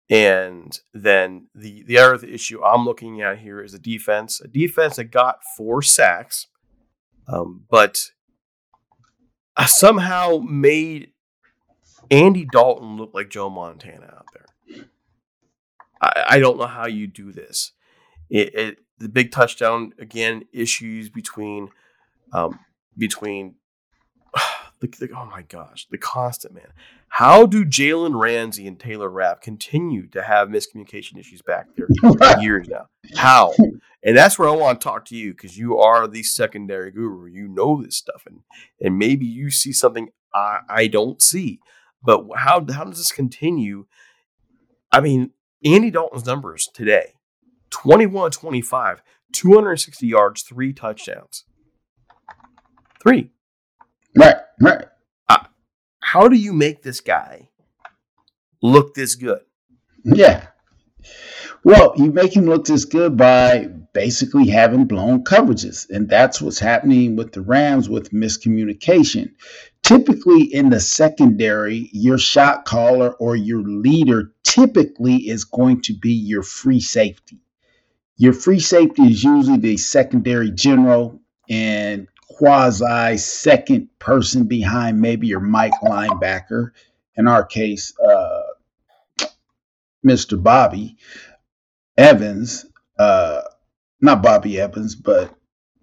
and 0.09 0.79
then 0.93 1.47
the 1.53 1.83
the 1.83 1.97
other 1.97 2.25
issue 2.25 2.63
I'm 2.63 2.85
looking 2.85 3.21
at 3.21 3.39
here 3.39 3.61
is 3.61 3.73
a 3.73 3.79
defense, 3.79 4.39
a 4.39 4.47
defense 4.47 4.95
that 4.95 5.05
got 5.05 5.39
four 5.57 5.81
sacks, 5.81 6.47
um, 7.27 7.65
but 7.69 8.11
somehow 9.65 10.37
made 10.37 11.11
Andy 12.09 12.45
Dalton 12.49 12.95
look 12.95 13.13
like 13.13 13.29
Joe 13.29 13.49
Montana 13.49 14.05
out 14.05 14.27
there. 14.33 14.85
I, 16.01 16.25
I 16.29 16.39
don't 16.39 16.57
know 16.57 16.67
how 16.67 16.87
you 16.87 17.07
do 17.07 17.31
this. 17.31 17.73
It, 18.29 18.53
it, 18.55 18.77
the 18.99 19.09
big 19.09 19.31
touchdown 19.31 19.93
again 19.99 20.45
issues 20.53 21.09
between 21.09 21.69
um, 22.33 22.59
between 22.97 23.55
the, 24.79 24.87
the, 24.87 25.09
oh 25.15 25.25
my 25.25 25.41
gosh 25.43 25.87
the 25.89 25.97
constant 25.97 26.53
man. 26.53 26.71
How 27.09 27.45
do 27.45 27.65
Jalen 27.65 28.19
Ramsey 28.19 28.67
and 28.67 28.79
Taylor 28.79 29.09
Rapp 29.09 29.41
continue 29.41 30.07
to 30.09 30.21
have 30.21 30.49
miscommunication 30.49 31.17
issues 31.17 31.41
back 31.41 31.67
there 31.75 31.87
for 32.01 32.39
years 32.41 32.67
now? 32.67 32.87
How? 33.15 33.53
And 34.03 34.15
that's 34.15 34.37
where 34.37 34.49
I 34.49 34.55
want 34.55 34.79
to 34.79 34.83
talk 34.83 35.05
to 35.05 35.15
you 35.15 35.31
because 35.31 35.57
you 35.57 35.77
are 35.77 36.07
the 36.07 36.23
secondary 36.23 36.91
guru. 36.91 37.27
You 37.27 37.47
know 37.47 37.81
this 37.81 37.97
stuff, 37.97 38.23
and 38.25 38.41
and 38.81 38.97
maybe 38.97 39.25
you 39.25 39.49
see 39.49 39.71
something 39.71 40.09
I, 40.33 40.59
I 40.69 40.87
don't 40.87 41.21
see. 41.21 41.59
But 42.03 42.25
how 42.35 42.65
how 42.71 42.83
does 42.83 42.97
this 42.97 43.11
continue? 43.11 43.85
I 44.91 45.01
mean, 45.01 45.31
Andy 45.65 45.91
Dalton's 45.91 46.25
numbers 46.25 46.69
today 46.73 47.13
21 47.71 48.31
25, 48.31 49.01
260 49.33 50.07
yards, 50.07 50.41
three 50.43 50.73
touchdowns. 50.73 51.45
Three. 53.01 53.31
Right, 54.15 54.37
right. 54.59 54.85
Uh, 55.29 55.43
how 55.99 56.27
do 56.27 56.35
you 56.35 56.53
make 56.53 56.83
this 56.83 57.01
guy 57.01 57.49
look 58.61 58.93
this 58.93 59.15
good? 59.15 59.41
Yeah. 60.03 60.47
Well, 61.63 61.93
you 61.97 62.11
make 62.11 62.35
him 62.35 62.45
look 62.45 62.65
this 62.65 62.85
good 62.85 63.17
by 63.17 63.67
basically 63.93 64.47
having 64.47 64.85
blown 64.85 65.23
coverages. 65.23 65.89
And 65.89 66.07
that's 66.07 66.41
what's 66.41 66.59
happening 66.59 67.15
with 67.15 67.33
the 67.33 67.41
Rams 67.41 67.89
with 67.89 68.11
miscommunication. 68.11 69.31
Typically 69.83 70.43
in 70.43 70.69
the 70.69 70.79
secondary, 70.79 71.89
your 71.91 72.17
shot 72.17 72.65
caller 72.65 73.13
or 73.15 73.35
your 73.35 73.61
leader 73.61 74.33
typically 74.43 75.27
is 75.27 75.43
going 75.43 75.81
to 75.81 75.93
be 75.93 76.13
your 76.13 76.43
free 76.43 76.79
safety. 76.79 77.39
Your 78.17 78.33
free 78.33 78.59
safety 78.59 79.03
is 79.03 79.23
usually 79.23 79.57
the 79.57 79.77
secondary 79.77 80.51
general 80.51 81.19
and 81.49 82.07
quasi 82.37 83.17
second 83.17 83.89
person 83.97 84.45
behind 84.45 85.01
maybe 85.01 85.27
your 85.27 85.39
Mike 85.39 85.73
linebacker. 85.81 86.71
In 87.15 87.27
our 87.27 87.43
case, 87.43 87.93
uh, 87.99 88.43
Mr. 90.05 90.41
Bobby 90.41 90.97
Evans, 91.97 92.67
uh, 92.99 93.41
not 94.01 94.21
Bobby 94.21 94.59
Evans, 94.59 94.95
but 94.95 95.33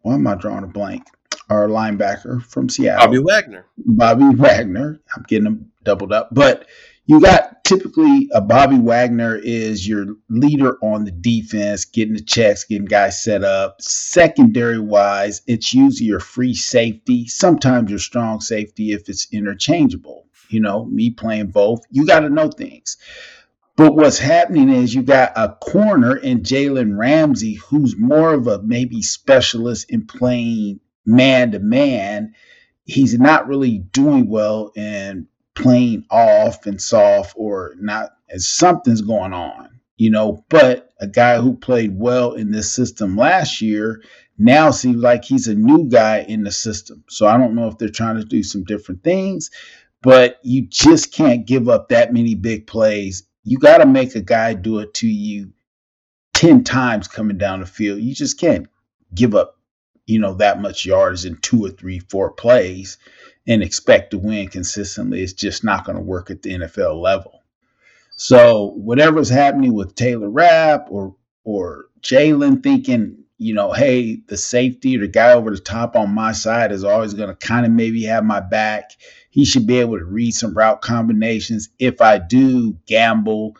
why 0.02 0.14
am 0.14 0.26
I 0.28 0.36
drawing 0.36 0.62
a 0.62 0.68
blank? 0.68 1.08
Our 1.50 1.66
linebacker 1.66 2.42
from 2.42 2.68
Seattle, 2.68 3.06
Bobby 3.06 3.18
Wagner. 3.18 3.66
Bobby 3.76 4.34
Wagner. 4.34 5.00
I'm 5.14 5.24
getting 5.24 5.44
them 5.44 5.72
doubled 5.82 6.12
up, 6.12 6.28
but 6.32 6.66
you 7.06 7.20
got 7.20 7.64
typically 7.64 8.28
a 8.32 8.40
Bobby 8.40 8.78
Wagner 8.78 9.36
is 9.36 9.86
your 9.86 10.06
leader 10.30 10.78
on 10.82 11.04
the 11.04 11.10
defense, 11.10 11.84
getting 11.84 12.14
the 12.14 12.22
checks, 12.22 12.64
getting 12.64 12.86
guys 12.86 13.22
set 13.22 13.44
up. 13.44 13.80
Secondary 13.82 14.78
wise, 14.78 15.42
it's 15.46 15.74
usually 15.74 16.08
your 16.08 16.20
free 16.20 16.54
safety, 16.54 17.26
sometimes 17.26 17.90
your 17.90 17.98
strong 17.98 18.40
safety 18.40 18.92
if 18.92 19.08
it's 19.08 19.28
interchangeable. 19.32 20.26
You 20.48 20.60
know, 20.60 20.84
me 20.86 21.10
playing 21.10 21.48
both, 21.48 21.82
you 21.90 22.06
got 22.06 22.20
to 22.20 22.30
know 22.30 22.48
things. 22.48 22.96
But 23.76 23.96
what's 23.96 24.18
happening 24.18 24.68
is 24.70 24.94
you 24.94 25.02
got 25.02 25.32
a 25.36 25.56
corner 25.60 26.16
in 26.16 26.42
Jalen 26.42 26.96
Ramsey 26.96 27.54
who's 27.54 27.96
more 27.98 28.32
of 28.32 28.46
a 28.46 28.62
maybe 28.62 29.02
specialist 29.02 29.90
in 29.90 30.06
playing 30.06 30.80
man 31.04 31.52
to 31.52 31.58
man. 31.58 32.34
He's 32.84 33.18
not 33.18 33.48
really 33.48 33.78
doing 33.78 34.28
well 34.28 34.70
in 34.76 35.26
playing 35.54 36.04
off 36.10 36.66
and 36.66 36.80
soft 36.80 37.34
or 37.36 37.74
not 37.78 38.10
as 38.30 38.46
something's 38.46 39.02
going 39.02 39.32
on, 39.32 39.80
you 39.96 40.10
know. 40.10 40.44
But 40.48 40.92
a 41.00 41.06
guy 41.06 41.38
who 41.40 41.56
played 41.56 41.98
well 41.98 42.32
in 42.32 42.50
this 42.50 42.70
system 42.72 43.16
last 43.16 43.60
year 43.60 44.02
now 44.38 44.70
seems 44.70 44.96
like 44.96 45.24
he's 45.24 45.48
a 45.48 45.54
new 45.54 45.88
guy 45.88 46.20
in 46.20 46.44
the 46.44 46.52
system. 46.52 47.04
So 47.08 47.26
I 47.26 47.36
don't 47.36 47.54
know 47.54 47.68
if 47.68 47.78
they're 47.78 47.88
trying 47.88 48.16
to 48.16 48.24
do 48.24 48.42
some 48.42 48.64
different 48.64 49.04
things, 49.04 49.50
but 50.02 50.38
you 50.42 50.62
just 50.62 51.12
can't 51.12 51.46
give 51.46 51.68
up 51.68 51.88
that 51.88 52.12
many 52.12 52.34
big 52.34 52.66
plays. 52.66 53.24
You 53.44 53.58
got 53.58 53.78
to 53.78 53.86
make 53.86 54.14
a 54.14 54.20
guy 54.20 54.54
do 54.54 54.80
it 54.80 54.94
to 54.94 55.06
you 55.06 55.52
10 56.34 56.64
times 56.64 57.06
coming 57.08 57.38
down 57.38 57.60
the 57.60 57.66
field. 57.66 58.00
You 58.00 58.14
just 58.14 58.40
can't 58.40 58.66
give 59.14 59.34
up, 59.34 59.58
you 60.06 60.18
know, 60.18 60.34
that 60.34 60.60
much 60.60 60.84
yards 60.84 61.24
in 61.24 61.36
two 61.36 61.64
or 61.64 61.70
three, 61.70 62.00
four 62.00 62.32
plays 62.32 62.98
and 63.46 63.62
expect 63.62 64.10
to 64.12 64.18
win 64.18 64.48
consistently. 64.48 65.22
It's 65.22 65.32
just 65.32 65.64
not 65.64 65.84
going 65.84 65.96
to 65.96 66.02
work 66.02 66.30
at 66.30 66.42
the 66.42 66.54
NFL 66.54 67.00
level. 67.00 67.42
So 68.16 68.72
whatever's 68.76 69.28
happening 69.28 69.74
with 69.74 69.94
Taylor 69.94 70.30
Rapp 70.30 70.86
or 70.90 71.16
or 71.44 71.86
Jalen 72.00 72.62
thinking 72.62 73.24
you 73.38 73.52
know, 73.52 73.72
hey, 73.72 74.22
the 74.28 74.36
safety 74.36 74.96
or 74.96 75.00
the 75.00 75.08
guy 75.08 75.32
over 75.32 75.50
the 75.50 75.58
top 75.58 75.96
on 75.96 76.14
my 76.14 76.32
side 76.32 76.72
is 76.72 76.84
always 76.84 77.14
going 77.14 77.28
to 77.28 77.34
kind 77.34 77.66
of 77.66 77.72
maybe 77.72 78.04
have 78.04 78.24
my 78.24 78.40
back. 78.40 78.92
He 79.30 79.44
should 79.44 79.66
be 79.66 79.80
able 79.80 79.98
to 79.98 80.04
read 80.04 80.32
some 80.32 80.56
route 80.56 80.82
combinations. 80.82 81.68
If 81.78 82.00
I 82.00 82.18
do 82.18 82.78
gamble, 82.86 83.56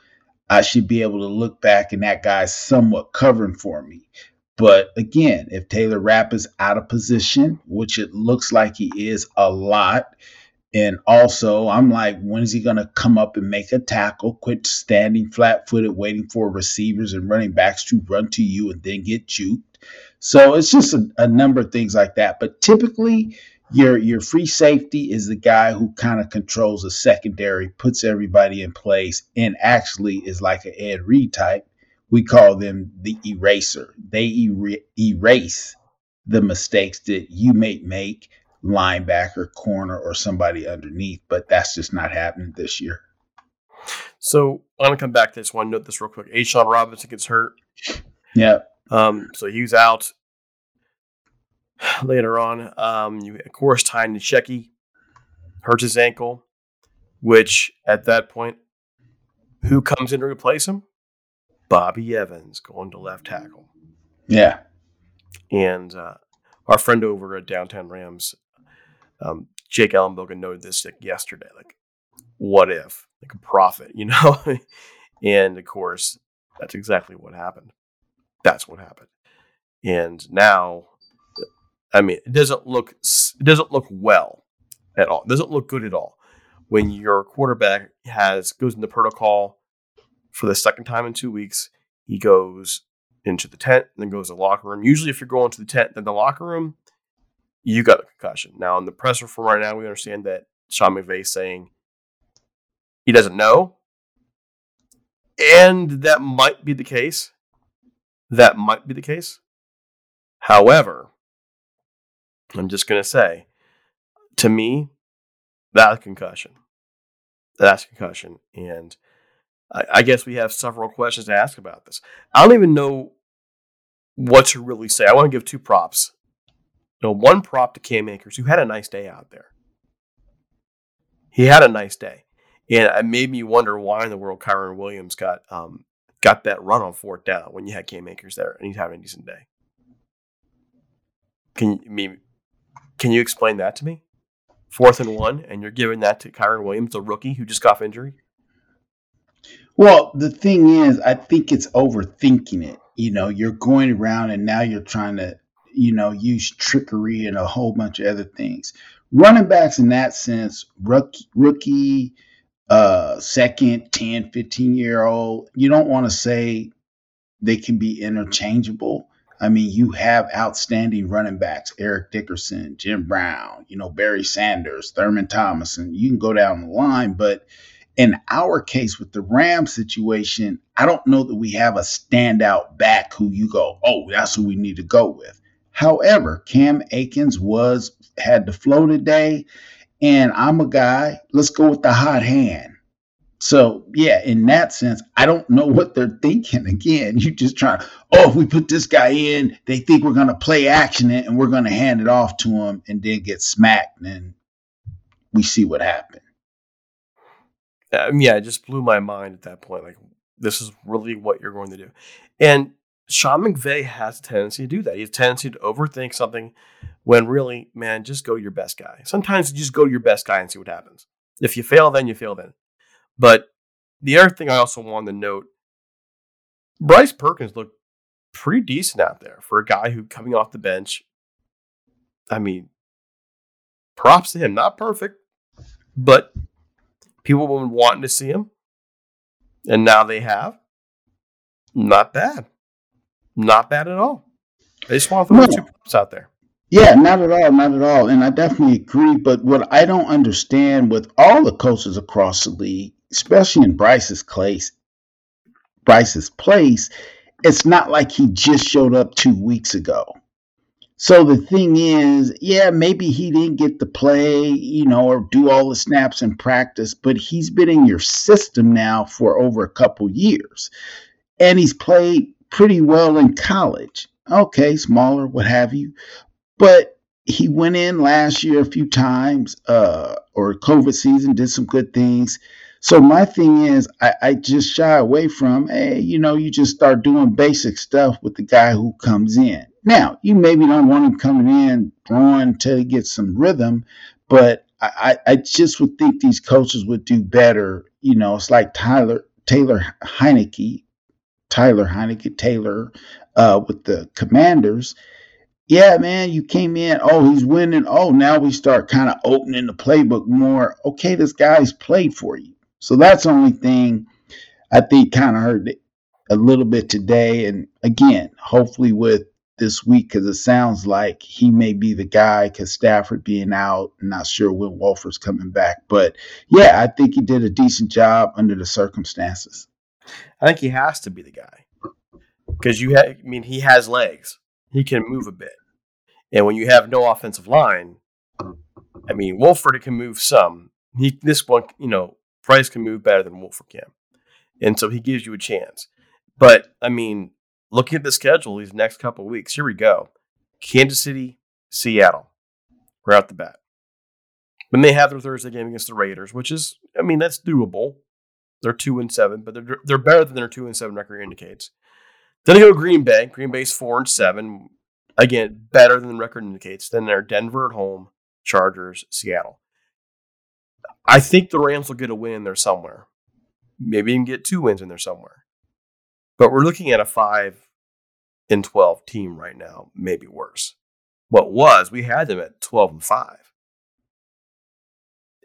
I 0.48 0.62
should 0.62 0.86
be 0.86 1.02
able 1.02 1.20
to 1.20 1.26
look 1.26 1.60
back 1.60 1.92
and 1.92 2.02
that 2.02 2.22
guy's 2.22 2.54
somewhat 2.54 3.12
covering 3.12 3.54
for 3.56 3.82
me. 3.82 4.08
But 4.56 4.90
again, 4.96 5.48
if 5.50 5.68
Taylor 5.68 5.98
Rapp 5.98 6.32
is 6.32 6.46
out 6.58 6.78
of 6.78 6.88
position, 6.88 7.58
which 7.66 7.98
it 7.98 8.14
looks 8.14 8.52
like 8.52 8.76
he 8.76 9.08
is 9.08 9.26
a 9.36 9.50
lot, 9.50 10.14
and 10.72 10.98
also 11.06 11.68
I'm 11.68 11.90
like, 11.90 12.20
when 12.20 12.42
is 12.42 12.52
he 12.52 12.60
going 12.60 12.76
to 12.76 12.90
come 12.94 13.18
up 13.18 13.36
and 13.36 13.50
make 13.50 13.72
a 13.72 13.78
tackle? 13.78 14.34
Quit 14.34 14.66
standing 14.66 15.30
flat 15.30 15.68
footed, 15.68 15.96
waiting 15.96 16.28
for 16.28 16.50
receivers 16.50 17.12
and 17.14 17.28
running 17.28 17.52
backs 17.52 17.84
to 17.86 18.00
run 18.08 18.28
to 18.30 18.42
you 18.42 18.70
and 18.70 18.82
then 18.82 19.02
get 19.02 19.26
juked. 19.26 19.62
So 20.20 20.54
it's 20.54 20.70
just 20.70 20.94
a, 20.94 21.08
a 21.18 21.28
number 21.28 21.60
of 21.60 21.72
things 21.72 21.94
like 21.94 22.14
that. 22.14 22.38
But 22.38 22.60
typically, 22.60 23.36
your 23.72 23.98
your 23.98 24.20
free 24.20 24.46
safety 24.46 25.10
is 25.10 25.26
the 25.26 25.36
guy 25.36 25.72
who 25.72 25.92
kind 25.92 26.20
of 26.20 26.30
controls 26.30 26.82
the 26.82 26.90
secondary, 26.90 27.70
puts 27.70 28.04
everybody 28.04 28.62
in 28.62 28.72
place, 28.72 29.22
and 29.36 29.56
actually 29.60 30.16
is 30.16 30.40
like 30.40 30.64
an 30.64 30.74
Ed 30.78 31.02
Reed 31.02 31.32
type 31.32 31.66
we 32.10 32.22
call 32.22 32.56
them 32.56 32.92
the 33.00 33.16
eraser. 33.24 33.94
They 34.10 34.48
er- 34.50 34.84
erase 34.98 35.74
the 36.26 36.42
mistakes 36.42 37.00
that 37.00 37.26
you 37.30 37.52
may 37.52 37.80
make, 37.82 38.28
linebacker, 38.62 39.52
corner, 39.52 39.98
or 39.98 40.14
somebody 40.14 40.66
underneath. 40.66 41.20
But 41.28 41.48
that's 41.48 41.74
just 41.74 41.92
not 41.92 42.12
happening 42.12 42.52
this 42.56 42.80
year. 42.80 43.00
So 44.18 44.62
I'm 44.80 44.86
gonna 44.86 44.96
come 44.96 45.12
back 45.12 45.34
to 45.34 45.40
this 45.40 45.52
one. 45.52 45.70
Note 45.70 45.84
this 45.84 46.00
real 46.00 46.08
quick. 46.08 46.32
A'Shawn 46.32 46.66
Robinson 46.66 47.10
gets 47.10 47.26
hurt. 47.26 47.52
Yeah. 48.34 48.60
Um. 48.90 49.28
So 49.34 49.46
he's 49.46 49.74
out 49.74 50.12
later 52.02 52.38
on. 52.38 52.72
Um. 52.78 53.20
You 53.20 53.38
of 53.44 53.52
course 53.52 53.82
Ty 53.82 54.06
Nsekhe 54.06 54.68
hurts 55.60 55.82
his 55.82 55.96
ankle, 55.96 56.44
which 57.20 57.72
at 57.86 58.04
that 58.04 58.28
point, 58.28 58.56
who 59.64 59.82
comes 59.82 60.12
in 60.12 60.20
to 60.20 60.26
replace 60.26 60.66
him? 60.66 60.84
Bobby 61.68 62.16
Evans 62.16 62.60
going 62.60 62.90
to 62.90 62.98
left 62.98 63.26
tackle. 63.26 63.68
Yeah. 64.26 64.60
And 65.50 65.94
uh, 65.94 66.14
our 66.66 66.78
friend 66.78 67.04
over 67.04 67.36
at 67.36 67.46
Downtown 67.46 67.88
Rams, 67.88 68.34
um, 69.20 69.48
Jake 69.68 69.92
Ellenbogen, 69.92 70.38
noted 70.38 70.62
this 70.62 70.84
like 70.84 70.96
yesterday. 71.00 71.48
Like, 71.56 71.76
what 72.38 72.70
if? 72.70 73.06
Like 73.22 73.34
a 73.34 73.38
prophet, 73.38 73.92
you 73.94 74.04
know? 74.06 74.42
and 75.22 75.58
of 75.58 75.64
course, 75.64 76.18
that's 76.60 76.74
exactly 76.74 77.16
what 77.16 77.34
happened. 77.34 77.72
That's 78.42 78.68
what 78.68 78.78
happened. 78.78 79.08
And 79.84 80.30
now, 80.30 80.84
I 81.92 82.00
mean, 82.00 82.18
it 82.24 82.32
doesn't 82.32 82.66
look 82.66 82.92
it 82.92 83.44
doesn't 83.44 83.72
look 83.72 83.86
well 83.90 84.44
at 84.96 85.08
all. 85.08 85.22
It 85.22 85.28
doesn't 85.28 85.50
look 85.50 85.68
good 85.68 85.84
at 85.84 85.94
all 85.94 86.16
when 86.68 86.90
your 86.90 87.24
quarterback 87.24 87.90
has 88.06 88.52
goes 88.52 88.74
into 88.74 88.88
protocol 88.88 89.60
for 90.34 90.46
the 90.46 90.54
second 90.54 90.84
time 90.84 91.06
in 91.06 91.12
two 91.14 91.30
weeks. 91.30 91.70
He 92.06 92.18
goes 92.18 92.82
into 93.24 93.48
the 93.48 93.56
tent 93.56 93.86
and 93.94 94.02
then 94.02 94.10
goes 94.10 94.28
to 94.28 94.34
the 94.34 94.40
locker 94.40 94.68
room. 94.68 94.82
Usually, 94.82 95.08
if 95.10 95.20
you're 95.20 95.28
going 95.28 95.52
to 95.52 95.60
the 95.60 95.64
tent, 95.64 95.94
then 95.94 96.04
the 96.04 96.12
locker 96.12 96.44
room, 96.44 96.74
you 97.62 97.84
got 97.84 98.00
a 98.00 98.02
concussion. 98.02 98.52
Now, 98.58 98.76
in 98.76 98.84
the 98.84 98.92
presser 98.92 99.28
from 99.28 99.44
right 99.44 99.60
now, 99.60 99.76
we 99.76 99.84
understand 99.84 100.24
that 100.24 100.46
Sean 100.68 100.96
McVay 100.96 101.20
is 101.20 101.32
saying 101.32 101.70
he 103.06 103.12
doesn't 103.12 103.36
know. 103.36 103.76
And 105.40 106.02
that 106.02 106.20
might 106.20 106.64
be 106.64 106.72
the 106.72 106.84
case. 106.84 107.30
That 108.28 108.56
might 108.56 108.86
be 108.88 108.94
the 108.94 109.00
case. 109.00 109.40
However, 110.40 111.10
I'm 112.54 112.68
just 112.68 112.88
going 112.88 113.00
to 113.00 113.08
say, 113.08 113.46
to 114.36 114.48
me, 114.48 114.90
that's 115.72 116.02
concussion. 116.02 116.52
That's 117.58 117.84
concussion. 117.84 118.40
And 118.54 118.96
I, 119.72 119.84
I 119.92 120.02
guess 120.02 120.26
we 120.26 120.34
have 120.34 120.52
several 120.52 120.88
questions 120.88 121.26
to 121.26 121.34
ask 121.34 121.58
about 121.58 121.86
this. 121.86 122.00
I 122.34 122.44
don't 122.44 122.54
even 122.54 122.74
know 122.74 123.12
what 124.16 124.46
to 124.46 124.62
really 124.62 124.88
say. 124.88 125.06
I 125.06 125.12
want 125.12 125.30
to 125.30 125.36
give 125.36 125.44
two 125.44 125.58
props. 125.58 126.12
You 127.02 127.08
know, 127.08 127.12
one 127.12 127.42
prop 127.42 127.74
to 127.74 127.80
Cam 127.80 128.08
Akers, 128.08 128.36
who 128.36 128.44
had 128.44 128.58
a 128.58 128.64
nice 128.64 128.88
day 128.88 129.08
out 129.08 129.30
there. 129.30 129.46
He 131.30 131.46
had 131.46 131.62
a 131.64 131.68
nice 131.68 131.96
day, 131.96 132.24
and 132.70 132.90
it 132.94 133.04
made 133.04 133.30
me 133.30 133.42
wonder 133.42 133.78
why 133.78 134.04
in 134.04 134.10
the 134.10 134.16
world 134.16 134.40
Kyren 134.40 134.76
Williams 134.76 135.16
got 135.16 135.40
um, 135.50 135.84
got 136.20 136.44
that 136.44 136.62
run 136.62 136.80
on 136.80 136.92
fourth 136.92 137.24
down 137.24 137.48
when 137.50 137.66
you 137.66 137.74
had 137.74 137.88
Cam 137.88 138.06
Akers 138.06 138.36
there, 138.36 138.52
and 138.52 138.66
he's 138.66 138.76
having 138.76 139.00
a 139.00 139.02
decent 139.02 139.26
day. 139.26 139.48
Can 141.54 141.80
you 141.82 141.90
me? 141.90 142.16
Can 142.98 143.10
you 143.10 143.20
explain 143.20 143.56
that 143.56 143.74
to 143.76 143.84
me? 143.84 144.02
Fourth 144.70 145.00
and 145.00 145.16
one, 145.16 145.44
and 145.48 145.60
you're 145.60 145.70
giving 145.70 146.00
that 146.00 146.20
to 146.20 146.30
Kyren 146.30 146.64
Williams, 146.64 146.94
a 146.94 147.00
rookie 147.00 147.34
who 147.34 147.44
just 147.44 147.60
got 147.60 147.82
injury. 147.82 148.14
Well, 149.76 150.12
the 150.14 150.30
thing 150.30 150.68
is, 150.68 151.00
I 151.00 151.14
think 151.14 151.50
it's 151.50 151.66
overthinking 151.68 152.64
it. 152.64 152.78
You 152.94 153.10
know, 153.10 153.28
you're 153.28 153.52
going 153.52 153.90
around 153.90 154.30
and 154.30 154.46
now 154.46 154.60
you're 154.60 154.80
trying 154.80 155.16
to, 155.16 155.38
you 155.74 155.92
know, 155.92 156.12
use 156.12 156.50
trickery 156.50 157.26
and 157.26 157.36
a 157.36 157.46
whole 157.46 157.72
bunch 157.72 157.98
of 157.98 158.06
other 158.06 158.24
things. 158.24 158.72
Running 159.10 159.48
backs 159.48 159.78
in 159.78 159.88
that 159.88 160.14
sense, 160.14 160.66
rookie, 160.80 161.28
rookie 161.34 162.14
uh, 162.68 163.18
second, 163.20 163.90
10, 163.92 164.30
15 164.30 164.74
year 164.74 165.04
old, 165.04 165.50
you 165.54 165.68
don't 165.68 165.88
want 165.88 166.06
to 166.06 166.10
say 166.10 166.70
they 167.40 167.56
can 167.56 167.78
be 167.78 168.00
interchangeable. 168.00 169.08
I 169.40 169.48
mean, 169.48 169.70
you 169.70 169.90
have 169.90 170.30
outstanding 170.34 171.08
running 171.08 171.38
backs, 171.38 171.74
Eric 171.78 172.12
Dickerson, 172.12 172.76
Jim 172.78 173.06
Brown, 173.06 173.66
you 173.68 173.76
know, 173.76 173.90
Barry 173.90 174.24
Sanders, 174.24 174.92
Thurman 174.92 175.26
Thomas, 175.26 175.76
and 175.76 175.94
you 175.94 176.10
can 176.10 176.18
go 176.18 176.32
down 176.32 176.62
the 176.62 176.68
line, 176.68 177.14
but 177.14 177.44
in 177.96 178.16
our 178.30 178.60
case 178.60 178.98
with 178.98 179.12
the 179.12 179.20
Ram 179.20 179.66
situation, 179.66 180.58
I 180.76 180.86
don't 180.86 181.06
know 181.06 181.22
that 181.24 181.34
we 181.34 181.52
have 181.52 181.76
a 181.76 181.80
standout 181.80 182.76
back 182.76 183.14
who 183.14 183.30
you 183.30 183.48
go, 183.48 183.78
oh, 183.84 184.10
that's 184.10 184.34
who 184.34 184.46
we 184.46 184.56
need 184.56 184.76
to 184.76 184.82
go 184.82 185.08
with. 185.08 185.40
However, 185.70 186.42
Cam 186.46 186.82
Akers 186.90 187.38
was 187.38 187.92
had 188.18 188.46
the 188.46 188.52
flow 188.52 188.86
today, 188.86 189.46
and 190.00 190.32
I'm 190.32 190.60
a 190.60 190.66
guy. 190.66 191.20
Let's 191.32 191.50
go 191.50 191.70
with 191.70 191.82
the 191.82 191.92
hot 191.92 192.22
hand. 192.22 192.72
So 193.40 193.84
yeah, 193.94 194.24
in 194.24 194.46
that 194.46 194.72
sense, 194.72 195.02
I 195.16 195.26
don't 195.26 195.48
know 195.50 195.66
what 195.66 195.94
they're 195.94 196.18
thinking. 196.22 196.66
Again, 196.66 197.18
you 197.18 197.30
just 197.30 197.56
try. 197.56 197.84
Oh, 198.12 198.30
if 198.30 198.34
we 198.34 198.46
put 198.46 198.68
this 198.68 198.86
guy 198.86 199.10
in, 199.10 199.58
they 199.66 199.78
think 199.78 200.02
we're 200.02 200.14
to 200.28 200.34
play 200.34 200.68
action 200.68 201.10
it, 201.10 201.26
and 201.26 201.36
we're 201.36 201.48
to 201.64 201.70
hand 201.70 202.00
it 202.00 202.08
off 202.08 202.36
to 202.38 202.50
him, 202.50 202.82
and 202.88 203.02
then 203.02 203.20
get 203.20 203.42
smacked, 203.42 204.00
and 204.00 204.34
we 205.32 205.42
see 205.42 205.64
what 205.64 205.82
happens 205.82 206.23
um, 207.94 208.20
yeah, 208.20 208.36
it 208.36 208.42
just 208.42 208.66
blew 208.66 208.82
my 208.82 209.00
mind 209.00 209.34
at 209.34 209.42
that 209.42 209.60
point. 209.60 209.84
Like, 209.84 209.96
this 210.38 210.60
is 210.60 210.72
really 210.84 211.14
what 211.14 211.40
you're 211.40 211.52
going 211.52 211.70
to 211.70 211.76
do. 211.76 211.90
And 212.40 212.72
Sean 213.08 213.42
McVay 213.42 213.84
has 213.84 214.18
a 214.18 214.22
tendency 214.22 214.64
to 214.64 214.66
do 214.66 214.82
that. 214.82 214.94
He 214.94 215.00
has 215.00 215.10
a 215.10 215.12
tendency 215.12 215.50
to 215.50 215.58
overthink 215.58 216.14
something 216.14 216.52
when 217.02 217.26
really, 217.26 217.68
man, 217.74 218.04
just 218.04 218.24
go 218.24 218.34
your 218.34 218.50
best 218.50 218.78
guy. 218.78 219.02
Sometimes 219.04 219.52
you 219.52 219.58
just 219.58 219.72
go 219.72 219.84
to 219.84 219.90
your 219.90 220.00
best 220.00 220.26
guy 220.26 220.40
and 220.40 220.50
see 220.50 220.58
what 220.58 220.68
happens. 220.68 221.06
If 221.40 221.56
you 221.56 221.62
fail, 221.62 221.90
then 221.90 222.06
you 222.06 222.14
fail 222.14 222.34
then. 222.34 222.54
But 223.18 223.48
the 224.00 224.18
other 224.18 224.30
thing 224.30 224.48
I 224.48 224.56
also 224.56 224.80
wanted 224.80 225.12
to 225.12 225.18
note 225.18 225.46
Bryce 226.80 227.12
Perkins 227.12 227.56
looked 227.56 227.76
pretty 228.32 228.62
decent 228.62 229.00
out 229.00 229.20
there 229.20 229.38
for 229.40 229.58
a 229.58 229.64
guy 229.64 229.90
who 229.90 230.04
coming 230.04 230.34
off 230.34 230.52
the 230.52 230.58
bench. 230.58 231.04
I 232.30 232.38
mean, 232.38 232.70
props 233.96 234.32
to 234.32 234.38
him. 234.38 234.54
Not 234.54 234.76
perfect, 234.76 235.18
but 235.96 236.32
People 237.24 237.58
have 237.58 237.66
been 237.66 237.74
wanting 237.74 238.02
to 238.02 238.08
see 238.08 238.26
him, 238.26 238.50
and 239.66 239.84
now 239.84 240.04
they 240.04 240.20
have. 240.20 240.58
Not 241.74 242.12
bad. 242.12 242.46
Not 243.34 243.68
bad 243.68 243.88
at 243.88 243.98
all. 243.98 244.28
They 244.86 244.96
just 244.96 245.10
want 245.10 245.28
to 245.28 245.34
throw 245.34 245.44
no. 245.44 245.46
two 245.46 245.62
props 245.62 245.94
out 245.94 246.10
there. 246.10 246.28
Yeah, 246.70 246.94
not 246.94 247.20
at 247.20 247.30
all, 247.30 247.52
not 247.52 247.72
at 247.72 247.82
all. 247.82 248.08
And 248.08 248.22
I 248.22 248.30
definitely 248.30 248.76
agree. 248.76 249.16
But 249.16 249.44
what 249.44 249.72
I 249.72 249.84
don't 249.84 250.06
understand 250.06 250.90
with 250.90 251.10
all 251.16 251.44
the 251.44 251.54
coaches 251.54 251.96
across 251.96 252.44
the 252.44 252.50
league, 252.50 252.94
especially 253.12 253.64
in 253.64 253.76
Bryce's 253.76 254.22
place, 254.22 254.72
Bryce's 255.84 256.30
place, 256.30 256.90
it's 257.42 257.64
not 257.64 257.90
like 257.90 258.10
he 258.10 258.28
just 258.28 258.68
showed 258.68 258.94
up 258.94 259.14
two 259.14 259.34
weeks 259.34 259.74
ago. 259.74 260.06
So 260.96 261.24
the 261.24 261.36
thing 261.36 261.76
is, 261.76 262.36
yeah, 262.40 262.70
maybe 262.70 263.10
he 263.10 263.32
didn't 263.32 263.56
get 263.56 263.80
to 263.80 263.86
play, 263.86 264.46
you 264.46 264.86
know, 264.86 265.06
or 265.08 265.28
do 265.30 265.50
all 265.50 265.68
the 265.68 265.76
snaps 265.76 266.22
in 266.22 266.36
practice, 266.36 266.94
but 266.94 267.16
he's 267.16 267.50
been 267.50 267.68
in 267.68 267.84
your 267.86 267.98
system 267.98 268.72
now 268.72 269.04
for 269.04 269.40
over 269.40 269.64
a 269.64 269.70
couple 269.70 270.08
years. 270.10 270.70
And 271.40 271.58
he's 271.58 271.74
played 271.74 272.32
pretty 272.50 272.80
well 272.80 273.18
in 273.18 273.34
college. 273.34 274.08
Okay, 274.30 274.76
smaller, 274.76 275.26
what 275.26 275.46
have 275.46 275.74
you. 275.74 275.94
But 276.58 276.96
he 277.24 277.48
went 277.48 277.74
in 277.74 278.00
last 278.00 278.44
year 278.44 278.60
a 278.60 278.64
few 278.64 278.88
times, 278.88 279.56
uh, 279.66 280.14
or 280.32 280.54
COVID 280.54 280.94
season, 280.94 281.34
did 281.34 281.48
some 281.48 281.66
good 281.66 281.92
things. 281.92 282.38
So 282.80 283.00
my 283.00 283.24
thing 283.24 283.64
is, 283.64 283.88
I, 284.00 284.14
I 284.22 284.34
just 284.34 284.72
shy 284.72 284.96
away 284.96 285.26
from, 285.26 285.68
hey, 285.68 285.98
you 285.98 286.18
know, 286.18 286.36
you 286.36 286.50
just 286.50 286.76
start 286.76 287.02
doing 287.02 287.34
basic 287.34 287.78
stuff 287.78 288.18
with 288.22 288.36
the 288.36 288.42
guy 288.42 288.72
who 288.72 288.94
comes 289.02 289.36
in. 289.36 289.66
Now, 289.84 290.18
you 290.22 290.34
maybe 290.34 290.66
don't 290.66 290.88
want 290.88 291.04
him 291.04 291.18
coming 291.18 291.48
in 291.48 291.92
throwing 292.06 292.40
until 292.40 292.78
he 292.78 292.84
gets 292.84 293.12
some 293.12 293.36
rhythm, 293.36 293.84
but 294.28 294.64
I, 294.80 295.18
I 295.26 295.36
just 295.36 295.80
would 295.80 295.98
think 295.98 296.20
these 296.20 296.40
coaches 296.40 296.84
would 296.84 297.04
do 297.04 297.22
better. 297.22 297.86
You 298.00 298.14
know, 298.14 298.36
it's 298.36 298.50
like 298.50 298.74
Tyler 298.74 299.24
Taylor 299.46 299.84
Heinicke, 300.02 300.84
Tyler 301.50 301.86
Heinicke 301.86 302.36
Taylor 302.36 302.92
uh, 303.36 303.60
with 303.66 303.84
the 303.84 304.08
Commanders. 304.14 304.94
Yeah, 305.66 305.96
man, 305.98 306.30
you 306.30 306.42
came 306.42 306.76
in. 306.76 306.98
Oh, 307.02 307.30
he's 307.30 307.44
winning. 307.44 307.86
Oh, 307.86 308.10
now 308.10 308.38
we 308.38 308.52
start 308.52 308.90
kind 308.90 309.08
of 309.08 309.16
opening 309.24 309.66
the 309.66 309.72
playbook 309.74 310.26
more. 310.26 310.76
Okay, 310.84 311.14
this 311.14 311.32
guy's 311.32 311.72
played 311.72 312.14
for 312.14 312.36
you. 312.36 312.54
So 312.80 312.96
that's 312.96 313.24
the 313.24 313.30
only 313.30 313.52
thing 313.52 314.06
I 314.70 314.82
think 314.82 315.12
kind 315.12 315.36
of 315.36 315.42
hurt 315.42 315.68
a 316.28 316.36
little 316.36 316.66
bit 316.66 316.90
today. 316.90 317.46
And 317.46 317.68
again, 317.82 318.30
hopefully 318.38 318.92
with 318.92 319.24
this 319.58 319.84
week, 319.84 320.08
because 320.08 320.26
it 320.26 320.34
sounds 320.34 320.86
like 320.86 321.22
he 321.22 321.50
may 321.50 321.72
be 321.72 321.94
the 321.94 322.04
guy 322.04 322.48
because 322.48 322.72
Stafford 322.72 323.24
being 323.24 323.52
out, 323.52 323.92
not 324.00 324.26
sure 324.26 324.52
when 324.52 324.78
Wolford's 324.78 325.18
coming 325.18 325.50
back. 325.50 325.82
But 325.88 326.16
yeah, 326.48 326.80
I 326.80 326.86
think 326.88 327.14
he 327.14 327.20
did 327.20 327.44
a 327.44 327.50
decent 327.50 327.90
job 327.90 328.32
under 328.36 328.54
the 328.54 328.66
circumstances. 328.66 329.68
I 330.40 330.46
think 330.46 330.58
he 330.58 330.68
has 330.70 331.00
to 331.00 331.10
be 331.10 331.22
the 331.22 331.30
guy 331.30 331.66
because 332.46 332.80
you 332.80 332.94
have. 332.94 333.06
I 333.06 333.16
mean, 333.22 333.44
he 333.44 333.60
has 333.60 333.88
legs. 333.88 334.38
He 334.72 334.84
can 334.84 335.04
move 335.06 335.26
a 335.26 335.32
bit, 335.32 335.54
and 336.32 336.44
when 336.46 336.56
you 336.56 336.66
have 336.66 336.90
no 336.90 337.10
offensive 337.10 337.46
line, 337.46 337.96
I 339.08 339.12
mean, 339.14 339.38
Wolford 339.38 339.80
can 339.82 339.94
move 339.94 340.18
some. 340.18 340.70
He 340.98 341.18
this 341.22 341.46
one, 341.46 341.64
you 341.78 341.88
know, 341.88 342.16
Bryce 342.44 342.68
can 342.68 342.82
move 342.82 343.02
better 343.02 343.22
than 343.22 343.40
Wolford 343.40 343.68
can. 343.68 343.90
And 344.60 344.78
so 344.78 344.88
he 344.88 345.00
gives 345.00 345.26
you 345.26 345.34
a 345.34 345.38
chance. 345.38 345.88
But 346.38 346.68
I 346.80 346.88
mean, 346.88 347.30
looking 347.74 347.96
at 347.96 348.04
the 348.04 348.12
schedule 348.12 348.56
these 348.56 348.72
next 348.72 348.98
couple 348.98 349.26
weeks, 349.26 349.54
here 349.54 349.64
we 349.64 349.74
go. 349.74 350.08
Kansas 350.60 351.00
City, 351.00 351.38
Seattle. 351.70 352.30
Right 353.04 353.18
out 353.18 353.28
the 353.28 353.34
bat. 353.34 353.56
Then 354.70 354.80
they 354.80 354.92
have 354.92 355.10
their 355.10 355.20
Thursday 355.20 355.50
game 355.50 355.66
against 355.66 355.88
the 355.88 355.94
Raiders, 355.94 356.32
which 356.32 356.50
is, 356.50 356.78
I 356.98 357.02
mean, 357.02 357.18
that's 357.18 357.38
doable. 357.38 357.96
They're 358.62 358.72
two 358.72 358.98
and 358.98 359.12
seven, 359.12 359.42
but 359.42 359.52
they're 359.54 359.78
they're 359.84 359.98
better 359.98 360.24
than 360.24 360.36
their 360.36 360.48
two 360.48 360.64
and 360.64 360.74
seven 360.74 360.94
record 360.94 361.20
indicates. 361.20 361.70
Then 362.46 362.56
they 362.56 362.62
go 362.62 362.72
Green 362.72 363.02
Bay. 363.04 363.26
Green 363.26 363.50
Bay's 363.50 363.72
four 363.72 363.98
and 363.98 364.08
seven. 364.08 364.70
Again, 365.18 365.68
better 365.70 366.00
than 366.00 366.08
the 366.08 366.16
record 366.16 366.44
indicates. 366.44 366.88
Then 366.88 367.04
they're 367.04 367.22
Denver 367.22 367.66
at 367.70 367.74
home, 367.74 368.08
Chargers, 368.42 369.04
Seattle. 369.10 369.60
I 371.06 371.20
think 371.20 371.50
the 371.50 371.58
Rams 371.58 371.88
will 371.88 371.96
get 371.96 372.10
a 372.10 372.14
win 372.14 372.32
in 372.32 372.44
there 372.44 372.54
somewhere. 372.54 373.06
Maybe 373.78 374.12
even 374.12 374.24
get 374.24 374.44
two 374.44 374.62
wins 374.62 374.80
in 374.80 374.88
there 374.88 374.98
somewhere. 374.98 375.44
But 376.38 376.50
we're 376.50 376.64
looking 376.64 376.90
at 376.90 377.00
a 377.00 377.04
five 377.04 377.63
and 378.54 378.64
twelve 378.64 379.04
team 379.04 379.38
right 379.38 379.56
now, 379.56 379.90
maybe 379.94 380.26
worse. 380.26 380.76
What 381.28 381.52
was, 381.52 381.90
we 381.90 382.04
had 382.04 382.28
them 382.28 382.40
at 382.40 382.60
twelve 382.60 382.90
and 382.90 383.04
five. 383.04 383.52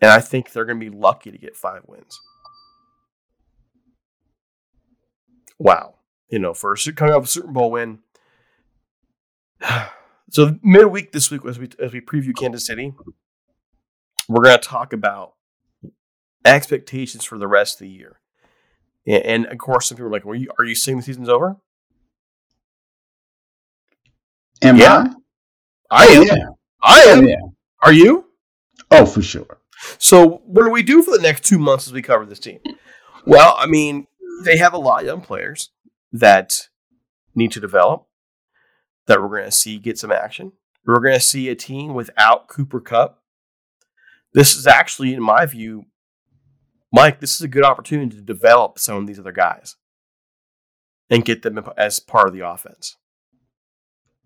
And 0.02 0.12
I 0.12 0.22
think 0.22 0.52
they're 0.52 0.66
gonna 0.66 0.80
be 0.80 0.90
lucky 0.90 1.32
to 1.32 1.38
get 1.38 1.58
five 1.58 1.82
wins. 1.88 2.20
Wow. 5.58 5.96
You 6.30 6.40
know, 6.40 6.52
a, 6.52 6.94
coming 6.94 7.14
off 7.14 7.26
a 7.26 7.28
Super 7.28 7.52
Bowl 7.52 7.72
win. 7.72 8.00
So 10.32 10.60
midweek 10.62 11.12
this 11.12 11.32
week 11.32 11.42
as 11.48 11.58
we 11.58 11.70
as 11.80 11.92
we 11.92 12.02
preview 12.02 12.36
Kansas 12.36 12.68
City, 12.68 12.94
we're 14.28 14.44
gonna 14.44 14.60
talk 14.60 14.94
about 14.94 15.34
expectations 16.46 17.26
for 17.26 17.40
the 17.40 17.48
rest 17.48 17.78
of 17.78 17.80
the 17.80 17.90
year. 17.90 18.20
And, 19.08 19.24
and 19.24 19.46
of 19.48 19.58
course, 19.58 19.88
some 19.88 19.98
people 19.98 20.10
are 20.10 20.12
like, 20.12 20.28
"Are 20.28 20.36
you 20.36 20.52
are 20.60 20.66
you 20.66 20.76
saying 20.76 21.00
the 21.00 21.04
season's 21.04 21.30
over?" 21.30 21.58
Am 24.62 24.78
yeah. 24.78 25.14
I? 25.90 26.04
I 26.04 26.08
Oh, 26.10 26.22
am. 26.22 26.28
yeah. 26.28 26.46
I 26.82 27.00
am. 27.02 27.20
Oh, 27.20 27.28
yeah. 27.28 27.36
Are 27.82 27.94
you? 27.94 28.26
Oh, 28.92 29.06
for 29.06 29.22
sure. 29.22 29.60
So, 29.98 30.42
what 30.46 30.64
do 30.66 30.70
we 30.72 30.84
do 30.84 31.02
for 31.02 31.12
the 31.12 31.22
next 31.24 31.46
two 31.46 31.58
months 31.60 31.88
as 31.88 31.94
we 31.94 32.02
cover 32.02 32.26
this 32.26 32.40
team? 32.40 32.60
Well, 33.26 33.56
I 33.58 33.66
mean, 33.66 34.08
they 34.44 34.58
have 34.58 34.74
a 34.74 34.78
lot 34.78 35.02
of 35.02 35.08
young 35.08 35.22
players 35.22 35.70
that 36.12 36.68
need 37.36 37.52
to 37.54 37.60
develop, 37.60 38.06
that 39.08 39.22
we're 39.22 39.30
going 39.30 39.46
to 39.46 39.52
see 39.52 39.78
get 39.78 39.98
some 39.98 40.12
action. 40.12 40.52
We're 40.86 41.00
going 41.00 41.14
to 41.16 41.20
see 41.22 41.50
a 41.50 41.56
team 41.56 41.94
without 41.94 42.48
Cooper 42.48 42.80
Kupp. 42.80 43.22
This 44.34 44.56
is 44.56 44.68
actually, 44.68 45.14
in 45.14 45.22
my 45.24 45.46
view, 45.46 45.86
Mike, 46.92 47.20
this 47.20 47.36
is 47.36 47.42
a 47.42 47.48
good 47.48 47.64
opportunity 47.64 48.16
to 48.18 48.22
develop 48.22 48.80
some 48.80 48.98
of 48.98 49.08
these 49.08 49.20
other 49.20 49.32
guys 49.32 49.76
and 51.10 51.26
get 51.26 51.42
them 51.44 51.60
as 51.78 52.00
part 52.00 52.28
of 52.28 52.34
the 52.34 52.48
offense. 52.48 52.98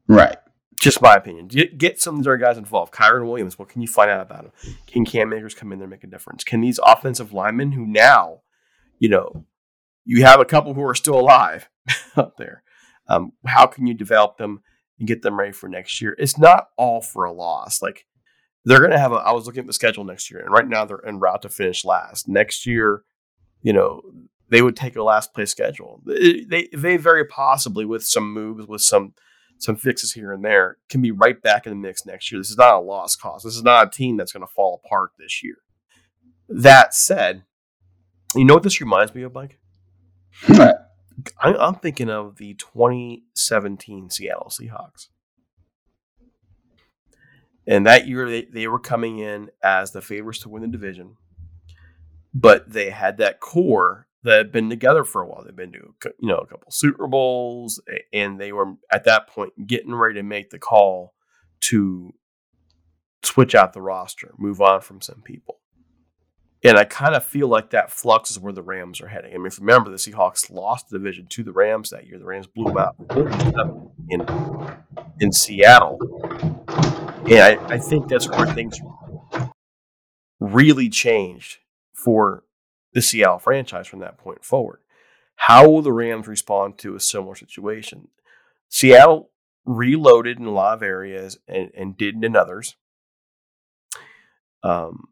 Right. 0.08 0.38
Just 0.80 1.02
my 1.02 1.16
opinion. 1.16 1.48
Get, 1.48 2.02
some 2.02 2.16
of 2.16 2.22
these 2.22 2.28
other 2.28 2.38
guys 2.38 2.58
involved. 2.58 2.94
Kyren 2.94 3.26
Williams, 3.26 3.58
what 3.58 3.70
can 3.70 3.82
you 3.82 3.88
find 3.88 4.12
out 4.12 4.22
about 4.22 4.46
him? 4.46 4.76
Can 4.86 5.06
Cam 5.06 5.32
Akers 5.32 5.54
come 5.54 5.72
in 5.72 5.80
there 5.80 5.86
and 5.86 5.92
make 5.92 6.04
a 6.04 6.08
difference? 6.08 6.44
Can 6.44 6.62
these 6.62 6.80
offensive 6.86 7.32
linemen 7.32 7.72
who 7.72 7.86
now, 7.86 8.42
you 9.00 9.08
know, 9.08 9.46
you 10.04 10.24
have 10.24 10.42
a 10.42 10.46
couple 10.46 10.74
who 10.74 10.84
are 10.84 10.96
still 10.96 11.20
alive 11.20 11.70
up 12.18 12.36
there, 12.38 12.64
um, 13.08 13.34
how 13.46 13.66
can 13.66 13.88
you 13.88 13.94
develop 13.94 14.38
them 14.38 14.62
and 15.00 15.08
get 15.08 15.22
them 15.22 15.40
ready 15.40 15.54
for 15.54 15.70
next 15.70 16.02
year? 16.02 16.16
It's 16.20 16.38
not 16.38 16.68
all 16.78 17.02
for 17.02 17.24
a 17.24 17.32
loss. 17.32 17.82
Like, 17.82 18.06
they're 18.66 18.80
going 18.80 18.92
to 18.92 19.00
have 19.00 19.12
a, 19.12 19.16
I 19.16 19.32
was 19.32 19.46
looking 19.46 19.62
at 19.62 19.68
the 19.68 19.74
schedule 19.74 20.04
next 20.04 20.32
year, 20.32 20.42
and 20.42 20.52
right 20.52 20.68
now 20.68 20.86
they're 20.86 21.06
en 21.06 21.20
route 21.20 21.42
to 21.42 21.50
finish 21.50 21.84
last. 21.84 22.28
Next 22.28 22.66
year, 22.66 23.04
you 23.62 23.74
know, 23.74 24.02
they 24.50 24.62
would 24.62 24.76
take 24.76 24.96
a 24.96 25.04
last 25.04 25.34
place 25.34 25.52
schedule. 25.52 26.02
They, 26.06 26.46
they, 26.48 26.70
they 26.74 26.98
very 26.98 27.26
possibly, 27.26 27.86
with 27.86 28.04
some 28.04 28.32
moves, 28.34 28.68
with 28.68 28.82
some 28.82 29.14
some 29.64 29.78
fixes 29.78 30.12
here 30.12 30.34
and 30.34 30.44
there, 30.44 30.78
can 30.90 31.02
be 31.02 31.12
right 31.12 31.42
back 31.42 31.66
in 31.66 31.72
the 31.72 31.78
mix 31.78 32.06
next 32.06 32.30
year. 32.30 32.40
This 32.42 32.52
is 32.52 32.58
not 32.58 32.76
a 32.76 32.80
lost 32.80 33.22
cause. 33.22 33.44
This 33.44 33.56
is 33.56 33.64
not 33.64 33.88
a 33.88 33.90
team 33.90 34.18
that's 34.18 34.34
going 34.34 34.46
to 34.46 34.54
fall 34.54 34.82
apart 34.84 35.12
this 35.18 35.42
year. 35.42 35.56
That 36.50 36.94
said, 36.94 37.46
you 38.36 38.44
know 38.44 38.56
what 38.56 38.64
this 38.64 38.82
reminds 38.82 39.16
me 39.16 39.24
of, 39.24 39.34
Mike? 39.34 39.58
I, 40.50 40.74
I'm 41.42 41.76
thinking 41.76 42.10
of 42.10 42.36
the 42.38 42.56
2017 42.56 44.10
Seattle 44.10 44.52
Seahawks. 44.52 45.08
And 47.66 47.86
that 47.86 48.06
year, 48.06 48.30
they, 48.30 48.44
they 48.44 48.68
were 48.68 48.80
coming 48.80 49.20
in 49.20 49.50
as 49.64 49.92
the 49.92 50.02
favorites 50.02 50.40
to 50.40 50.50
win 50.50 50.64
the 50.64 50.68
division, 50.68 51.16
but 52.34 52.70
they 52.70 52.90
had 52.90 53.18
that 53.20 53.40
core 53.40 54.08
that 54.24 54.38
had 54.38 54.52
been 54.52 54.70
together 54.70 55.04
for 55.04 55.22
a 55.22 55.28
while. 55.28 55.44
They've 55.44 55.56
been 55.56 55.74
to 55.74 55.94
you 56.20 56.30
know 56.30 56.38
a 56.38 56.48
couple 56.48 56.72
Super 56.72 57.08
Bowls, 57.08 57.82
and 58.12 58.40
they 58.40 58.52
were 58.52 58.76
at 58.92 59.06
that 59.06 59.28
point 59.28 59.68
getting 59.68 59.94
ready 59.94 60.16
to 60.16 60.24
make 60.24 60.50
the 60.50 60.60
call 60.60 61.14
to 61.62 62.14
switch 63.22 63.56
out 63.56 63.74
the 63.74 63.82
roster, 63.82 64.34
move 64.38 64.62
on 64.62 64.82
from 64.82 65.02
some 65.02 65.22
people. 65.24 65.60
And 66.66 66.78
I 66.78 66.86
kind 66.86 67.14
of 67.14 67.26
feel 67.26 67.50
like 67.50 67.72
that 67.72 67.92
flux 67.92 68.32
is 68.32 68.40
where 68.40 68.54
the 68.54 68.62
Rams 68.62 69.02
are 69.02 69.08
heading. 69.08 69.34
I 69.34 69.38
mean, 69.38 69.48
if 69.48 69.60
you 69.60 69.66
remember, 69.66 69.90
the 69.90 69.98
Seahawks 69.98 70.50
lost 70.50 70.90
the 70.90 70.98
division 70.98 71.28
to 71.28 71.44
the 71.44 71.52
Rams 71.52 71.90
that 71.90 72.08
year. 72.08 72.18
The 72.18 72.26
Rams 72.26 72.48
blew 72.48 72.66
them 72.66 72.78
out 72.78 72.96
in 74.10 74.26
in 75.20 75.34
Seattle, 75.34 76.00
and 77.28 77.40
I, 77.40 77.58
I 77.68 77.78
think 77.78 78.08
that's 78.08 78.30
where 78.30 78.48
things 78.48 78.80
really 80.40 80.90
changed 80.90 81.58
for 81.94 82.44
the 82.94 83.02
Seattle 83.02 83.40
franchise 83.40 83.88
from 83.88 84.00
that 84.00 84.18
point 84.18 84.44
forward. 84.44 84.80
How 85.36 85.68
will 85.68 85.82
the 85.82 85.92
Rams 85.92 86.28
respond 86.28 86.78
to 86.80 86.96
a 86.96 87.00
similar 87.00 87.36
situation? 87.36 88.10
Seattle 88.70 89.32
reloaded 89.66 90.40
in 90.40 90.46
a 90.46 90.52
lot 90.52 90.76
of 90.76 90.84
areas 90.84 91.38
and, 91.48 91.72
and 91.76 91.98
didn't 91.98 92.24
in 92.24 92.36
others. 92.36 92.76
Um, 94.64 95.10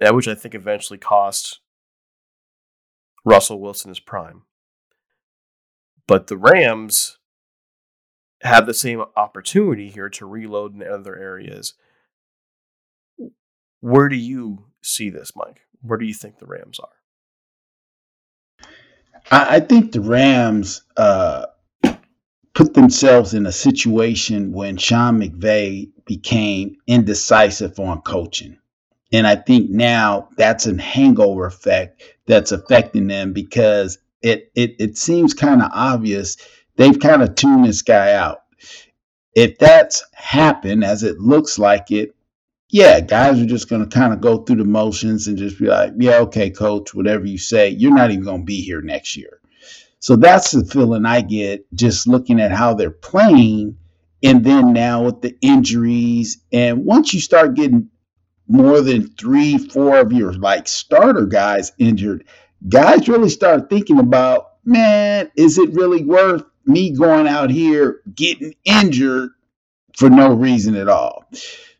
that 0.00 0.14
which 0.14 0.28
I 0.28 0.34
think 0.34 0.54
eventually 0.54 0.98
cost 0.98 1.60
Russell 3.24 3.60
Wilson 3.60 3.90
his 3.90 4.00
prime. 4.00 4.42
But 6.06 6.28
the 6.28 6.38
Rams 6.38 7.18
have 8.42 8.66
the 8.66 8.74
same 8.74 9.04
opportunity 9.16 9.90
here 9.90 10.08
to 10.10 10.26
reload 10.26 10.74
in 10.74 10.82
other 10.82 11.16
areas. 11.16 11.74
Where 13.80 14.08
do 14.08 14.16
you 14.16 14.66
see 14.80 15.10
this, 15.10 15.32
Mike? 15.36 15.62
Where 15.82 15.98
do 15.98 16.06
you 16.06 16.14
think 16.14 16.38
the 16.38 16.46
Rams 16.46 16.78
are? 16.80 16.97
I, 19.30 19.56
I 19.56 19.60
think 19.60 19.92
the 19.92 20.00
Rams 20.00 20.82
uh, 20.96 21.46
put 22.54 22.74
themselves 22.74 23.34
in 23.34 23.46
a 23.46 23.52
situation 23.52 24.52
when 24.52 24.76
Sean 24.76 25.20
McVay 25.20 25.90
became 26.04 26.76
indecisive 26.86 27.78
on 27.78 28.00
coaching. 28.02 28.58
And 29.12 29.26
I 29.26 29.36
think 29.36 29.70
now 29.70 30.28
that's 30.36 30.66
an 30.66 30.78
hangover 30.78 31.46
effect 31.46 32.02
that's 32.26 32.52
affecting 32.52 33.06
them 33.06 33.32
because 33.32 33.98
it 34.22 34.50
it, 34.54 34.76
it 34.78 34.98
seems 34.98 35.34
kind 35.34 35.62
of 35.62 35.70
obvious 35.72 36.36
they've 36.76 36.98
kind 36.98 37.22
of 37.22 37.34
tuned 37.34 37.64
this 37.64 37.82
guy 37.82 38.12
out. 38.12 38.42
If 39.34 39.58
that's 39.58 40.04
happened, 40.12 40.84
as 40.84 41.04
it 41.04 41.18
looks 41.18 41.58
like 41.58 41.90
it, 41.90 42.14
yeah, 42.70 43.00
guys 43.00 43.40
are 43.40 43.46
just 43.46 43.68
going 43.68 43.86
to 43.86 43.98
kind 43.98 44.12
of 44.12 44.20
go 44.20 44.38
through 44.38 44.56
the 44.56 44.64
motions 44.64 45.26
and 45.26 45.38
just 45.38 45.58
be 45.58 45.66
like, 45.66 45.92
yeah, 45.98 46.18
okay, 46.18 46.50
coach, 46.50 46.94
whatever 46.94 47.24
you 47.24 47.38
say, 47.38 47.70
you're 47.70 47.94
not 47.94 48.10
even 48.10 48.24
going 48.24 48.40
to 48.40 48.46
be 48.46 48.60
here 48.60 48.82
next 48.82 49.16
year. 49.16 49.40
So 50.00 50.16
that's 50.16 50.50
the 50.52 50.64
feeling 50.64 51.06
I 51.06 51.22
get 51.22 51.66
just 51.74 52.06
looking 52.06 52.40
at 52.40 52.52
how 52.52 52.74
they're 52.74 52.90
playing. 52.90 53.78
And 54.22 54.44
then 54.44 54.72
now 54.72 55.04
with 55.04 55.22
the 55.22 55.36
injuries, 55.40 56.38
and 56.52 56.84
once 56.84 57.14
you 57.14 57.20
start 57.20 57.54
getting 57.54 57.88
more 58.48 58.80
than 58.80 59.08
three, 59.16 59.58
four 59.58 59.98
of 59.98 60.12
your 60.12 60.32
like 60.34 60.68
starter 60.68 61.26
guys 61.26 61.72
injured, 61.78 62.24
guys 62.68 63.08
really 63.08 63.28
start 63.30 63.70
thinking 63.70 63.98
about, 63.98 64.56
man, 64.64 65.30
is 65.36 65.58
it 65.58 65.72
really 65.72 66.04
worth 66.04 66.44
me 66.66 66.94
going 66.94 67.26
out 67.26 67.50
here 67.50 68.02
getting 68.14 68.54
injured 68.64 69.30
for 69.96 70.10
no 70.10 70.32
reason 70.34 70.74
at 70.74 70.88
all? 70.88 71.24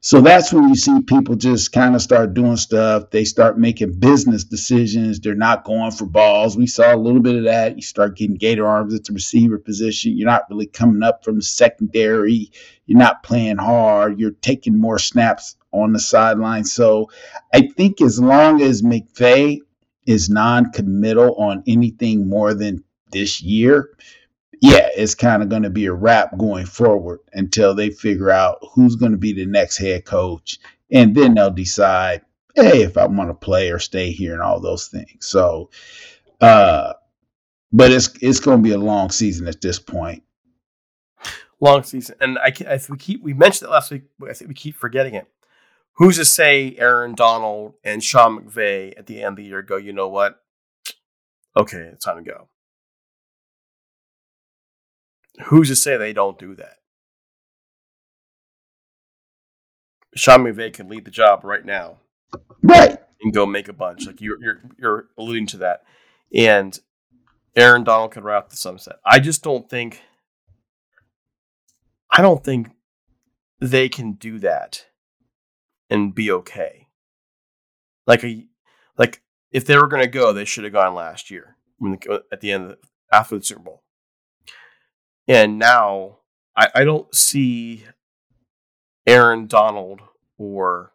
So 0.01 0.21
that's 0.21 0.53
when 0.53 0.69
you 0.69 0.77
see 0.77 1.03
people 1.03 1.35
just 1.35 1.73
kind 1.73 1.97
of 1.97 2.03
start 2.03 2.33
doing 2.33 2.57
stuff. 2.57 3.11
They 3.11 3.25
start 3.25 3.59
making 3.59 3.99
business 3.99 4.45
decisions. 4.45 5.19
They're 5.19 5.35
not 5.35 5.65
going 5.65 5.91
for 5.91 6.07
balls. 6.07 6.57
We 6.57 6.69
saw 6.69 6.95
a 6.95 6.97
little 6.97 7.21
bit 7.21 7.35
of 7.35 7.45
that. 7.45 7.75
You 7.75 7.83
start 7.83 8.17
getting 8.17 8.37
gator 8.37 8.65
arms 8.65 8.95
at 8.95 9.05
the 9.05 9.13
receiver 9.13 9.59
position. 9.59 10.17
You're 10.17 10.29
not 10.31 10.45
really 10.51 10.67
coming 10.67 11.03
up 11.03 11.25
from 11.25 11.37
the 11.37 11.43
secondary. 11.43 12.53
You're 12.87 12.99
not 12.99 13.25
playing 13.25 13.57
hard. 13.57 14.21
You're 14.21 14.31
taking 14.31 14.79
more 14.79 15.01
snaps 15.01 15.57
on 15.73 15.93
the 15.93 15.99
sideline. 15.99 16.65
So 16.65 17.11
I 17.53 17.69
think 17.77 18.01
as 18.01 18.21
long 18.21 18.63
as 18.63 18.83
McVay 18.83 19.59
is 20.07 20.31
non 20.31 20.71
committal 20.71 21.35
on 21.35 21.65
anything 21.67 22.29
more 22.29 22.55
than 22.55 22.85
this 23.11 23.43
year, 23.43 23.91
yeah, 24.61 24.89
it's 24.97 25.15
kind 25.15 25.43
of 25.43 25.49
going 25.49 25.63
to 25.63 25.71
be 25.71 25.87
a 25.87 25.93
wrap 25.93 26.37
going 26.37 26.67
forward 26.67 27.21
until 27.33 27.75
they 27.75 27.91
figure 27.91 28.31
out 28.31 28.59
who's 28.73 28.97
going 28.97 29.13
to 29.13 29.19
be 29.19 29.33
the 29.33 29.47
next 29.47 29.77
head 29.77 30.05
coach. 30.05 30.59
And 30.91 31.15
then 31.15 31.35
they'll 31.35 31.51
decide, 31.51 32.23
hey, 32.55 32.83
if 32.83 32.97
I 32.97 33.07
want 33.07 33.31
to 33.31 33.35
play 33.35 33.71
or 33.71 33.79
stay 33.79 34.11
here 34.11 34.33
and 34.33 34.43
all 34.43 34.61
those 34.61 34.89
things. 34.89 35.27
So, 35.27 35.71
uh, 36.41 36.95
but 37.73 37.93
it's 37.93 38.11
it's 38.21 38.41
going 38.41 38.59
to 38.59 38.63
be 38.63 38.73
a 38.73 38.79
long 38.79 39.11
season 39.11 39.47
at 39.47 39.61
this 39.61 39.79
point. 39.79 40.23
Long 41.61 41.83
season, 41.83 42.17
and 42.21 42.39
I, 42.39 42.53
I 42.69 42.81
we 42.89 42.97
keep 42.97 43.23
we 43.23 43.35
mentioned 43.35 43.69
it 43.69 43.73
last 43.73 43.91
week. 43.91 44.05
I 44.29 44.33
think 44.33 44.49
we 44.49 44.55
keep 44.55 44.77
forgetting 44.77 45.15
it. 45.15 45.27
Who's 45.95 46.17
to 46.17 46.25
say 46.25 46.77
Aaron 46.79 47.15
Donald 47.15 47.75
and 47.83 48.03
Sean 48.03 48.39
McVay 48.39 48.97
at 48.97 49.07
the 49.07 49.23
end 49.23 49.33
of 49.33 49.37
the 49.37 49.45
year 49.45 49.63
go? 49.63 49.77
You 49.77 49.93
know 49.93 50.09
what? 50.09 50.41
Okay, 51.57 51.79
it's 51.79 52.05
time 52.05 52.25
to 52.25 52.31
go. 52.31 52.49
Who's 55.47 55.69
to 55.69 55.77
say 55.77 55.97
they 55.97 56.13
don't 56.13 56.39
do 56.39 56.55
that? 56.57 56.77
Sean 60.15 60.41
McVay 60.41 60.73
can 60.73 60.89
lead 60.89 61.05
the 61.05 61.11
job 61.11 61.45
right 61.45 61.65
now, 61.65 61.99
right, 62.63 62.99
and 63.23 63.33
go 63.33 63.47
make 63.47 63.69
a 63.69 63.73
bunch. 63.73 64.07
Like 64.07 64.21
you're 64.21 64.43
you're 64.43 64.61
you're 64.79 65.09
alluding 65.17 65.47
to 65.49 65.59
that, 65.59 65.85
and 66.35 66.79
Aaron 67.55 67.85
Donald 67.85 68.13
can 68.13 68.25
wrap 68.25 68.49
the 68.49 68.57
sunset. 68.57 68.97
I 69.05 69.21
just 69.21 69.43
don't 69.43 69.69
think. 69.69 70.03
I 72.11 72.23
don't 72.23 72.43
think 72.43 72.71
they 73.61 73.89
can 73.89 74.13
do 74.13 74.39
that 74.41 74.87
and 75.91 76.15
be 76.15 76.31
okay. 76.31 76.89
Like 78.07 78.25
a 78.25 78.47
like 78.97 79.23
if 79.53 79.65
they 79.65 79.77
were 79.77 79.87
going 79.87 80.03
to 80.03 80.09
go, 80.09 80.33
they 80.33 80.45
should 80.45 80.65
have 80.65 80.73
gone 80.73 80.95
last 80.95 81.31
year 81.31 81.57
when 81.79 81.93
the, 81.93 82.25
at 82.33 82.41
the 82.41 82.53
end 82.53 82.65
of 82.65 82.69
the, 82.71 82.79
after 83.13 83.39
the 83.39 83.45
Super 83.45 83.63
Bowl. 83.63 83.83
And 85.29 85.59
now 85.59 86.17
I, 86.57 86.69
I 86.75 86.85
don't 86.85 87.15
see 87.15 87.85
Aaron 89.07 89.47
Donald 89.47 90.01
or 90.39 90.93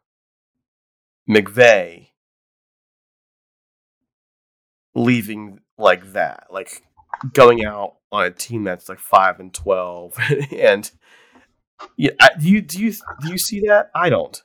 McVay 1.30 2.08
leaving 4.96 5.60
like 5.78 6.14
that, 6.14 6.48
like 6.50 6.84
going 7.34 7.64
out 7.64 7.96
on 8.12 8.26
a 8.26 8.32
team 8.32 8.64
that's 8.64 8.90
like 8.90 9.00
five 9.00 9.40
and 9.40 9.54
twelve, 9.54 10.18
and 10.52 10.90
yeah, 11.96 12.12
do 12.40 12.50
you 12.50 12.62
do 12.62 12.80
you 12.80 12.92
do 12.92 13.32
you 13.32 13.38
see 13.38 13.62
that? 13.68 13.92
I 13.96 14.10
don't. 14.10 14.42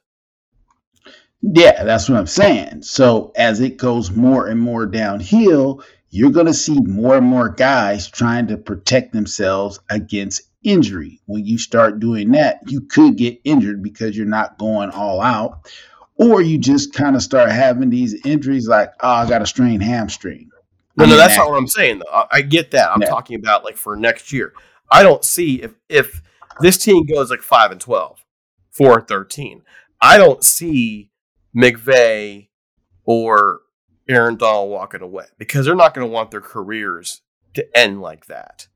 Yeah, 1.40 1.84
that's 1.84 2.08
what 2.08 2.18
I'm 2.18 2.26
saying. 2.26 2.82
So 2.82 3.32
as 3.36 3.60
it 3.60 3.76
goes 3.76 4.10
more 4.10 4.48
and 4.48 4.60
more 4.60 4.86
downhill, 4.86 5.82
you're 6.10 6.30
going 6.30 6.46
to 6.46 6.54
see 6.54 6.80
more 6.80 7.16
and 7.16 7.26
more 7.26 7.48
guys 7.48 8.08
trying 8.08 8.46
to 8.48 8.56
protect 8.56 9.12
themselves 9.12 9.80
against 9.90 10.42
injury. 10.62 11.20
When 11.26 11.44
you 11.44 11.58
start 11.58 12.00
doing 12.00 12.32
that, 12.32 12.60
you 12.66 12.82
could 12.82 13.16
get 13.16 13.40
injured 13.44 13.82
because 13.82 14.16
you're 14.16 14.26
not 14.26 14.58
going 14.58 14.90
all 14.90 15.20
out, 15.20 15.70
or 16.16 16.40
you 16.40 16.58
just 16.58 16.94
kind 16.94 17.14
of 17.14 17.22
start 17.22 17.50
having 17.50 17.90
these 17.90 18.26
injuries 18.26 18.66
like, 18.66 18.92
oh, 19.00 19.08
I 19.08 19.28
got 19.28 19.42
a 19.42 19.46
strained 19.46 19.82
hamstring. 19.82 20.50
No, 20.96 21.04
no, 21.04 21.16
that's 21.16 21.36
not 21.36 21.48
what 21.48 21.58
I'm 21.58 21.68
saying. 21.68 22.00
Though 22.00 22.26
I 22.30 22.42
get 22.42 22.72
that. 22.72 22.90
I'm 22.90 23.00
talking 23.00 23.36
about 23.36 23.64
like 23.64 23.76
for 23.76 23.94
next 23.94 24.32
year. 24.32 24.52
I 24.90 25.04
don't 25.04 25.24
see 25.24 25.62
if 25.62 25.74
if 25.88 26.22
this 26.60 26.76
team 26.76 27.06
goes 27.06 27.30
like 27.30 27.40
five 27.40 27.70
and 27.70 27.80
12, 27.80 28.24
4 28.72 28.98
and 28.98 29.08
13. 29.08 29.62
I 30.00 30.18
don't 30.18 30.42
see 30.42 31.10
McVay 31.56 32.48
or 33.04 33.60
Aaron 34.08 34.36
Donald 34.36 34.70
walking 34.70 35.02
away 35.02 35.26
because 35.38 35.66
they're 35.66 35.74
not 35.74 35.94
going 35.94 36.06
to 36.06 36.12
want 36.12 36.30
their 36.30 36.40
careers 36.40 37.22
to 37.54 37.66
end 37.76 38.00
like 38.00 38.26
that. 38.26 38.68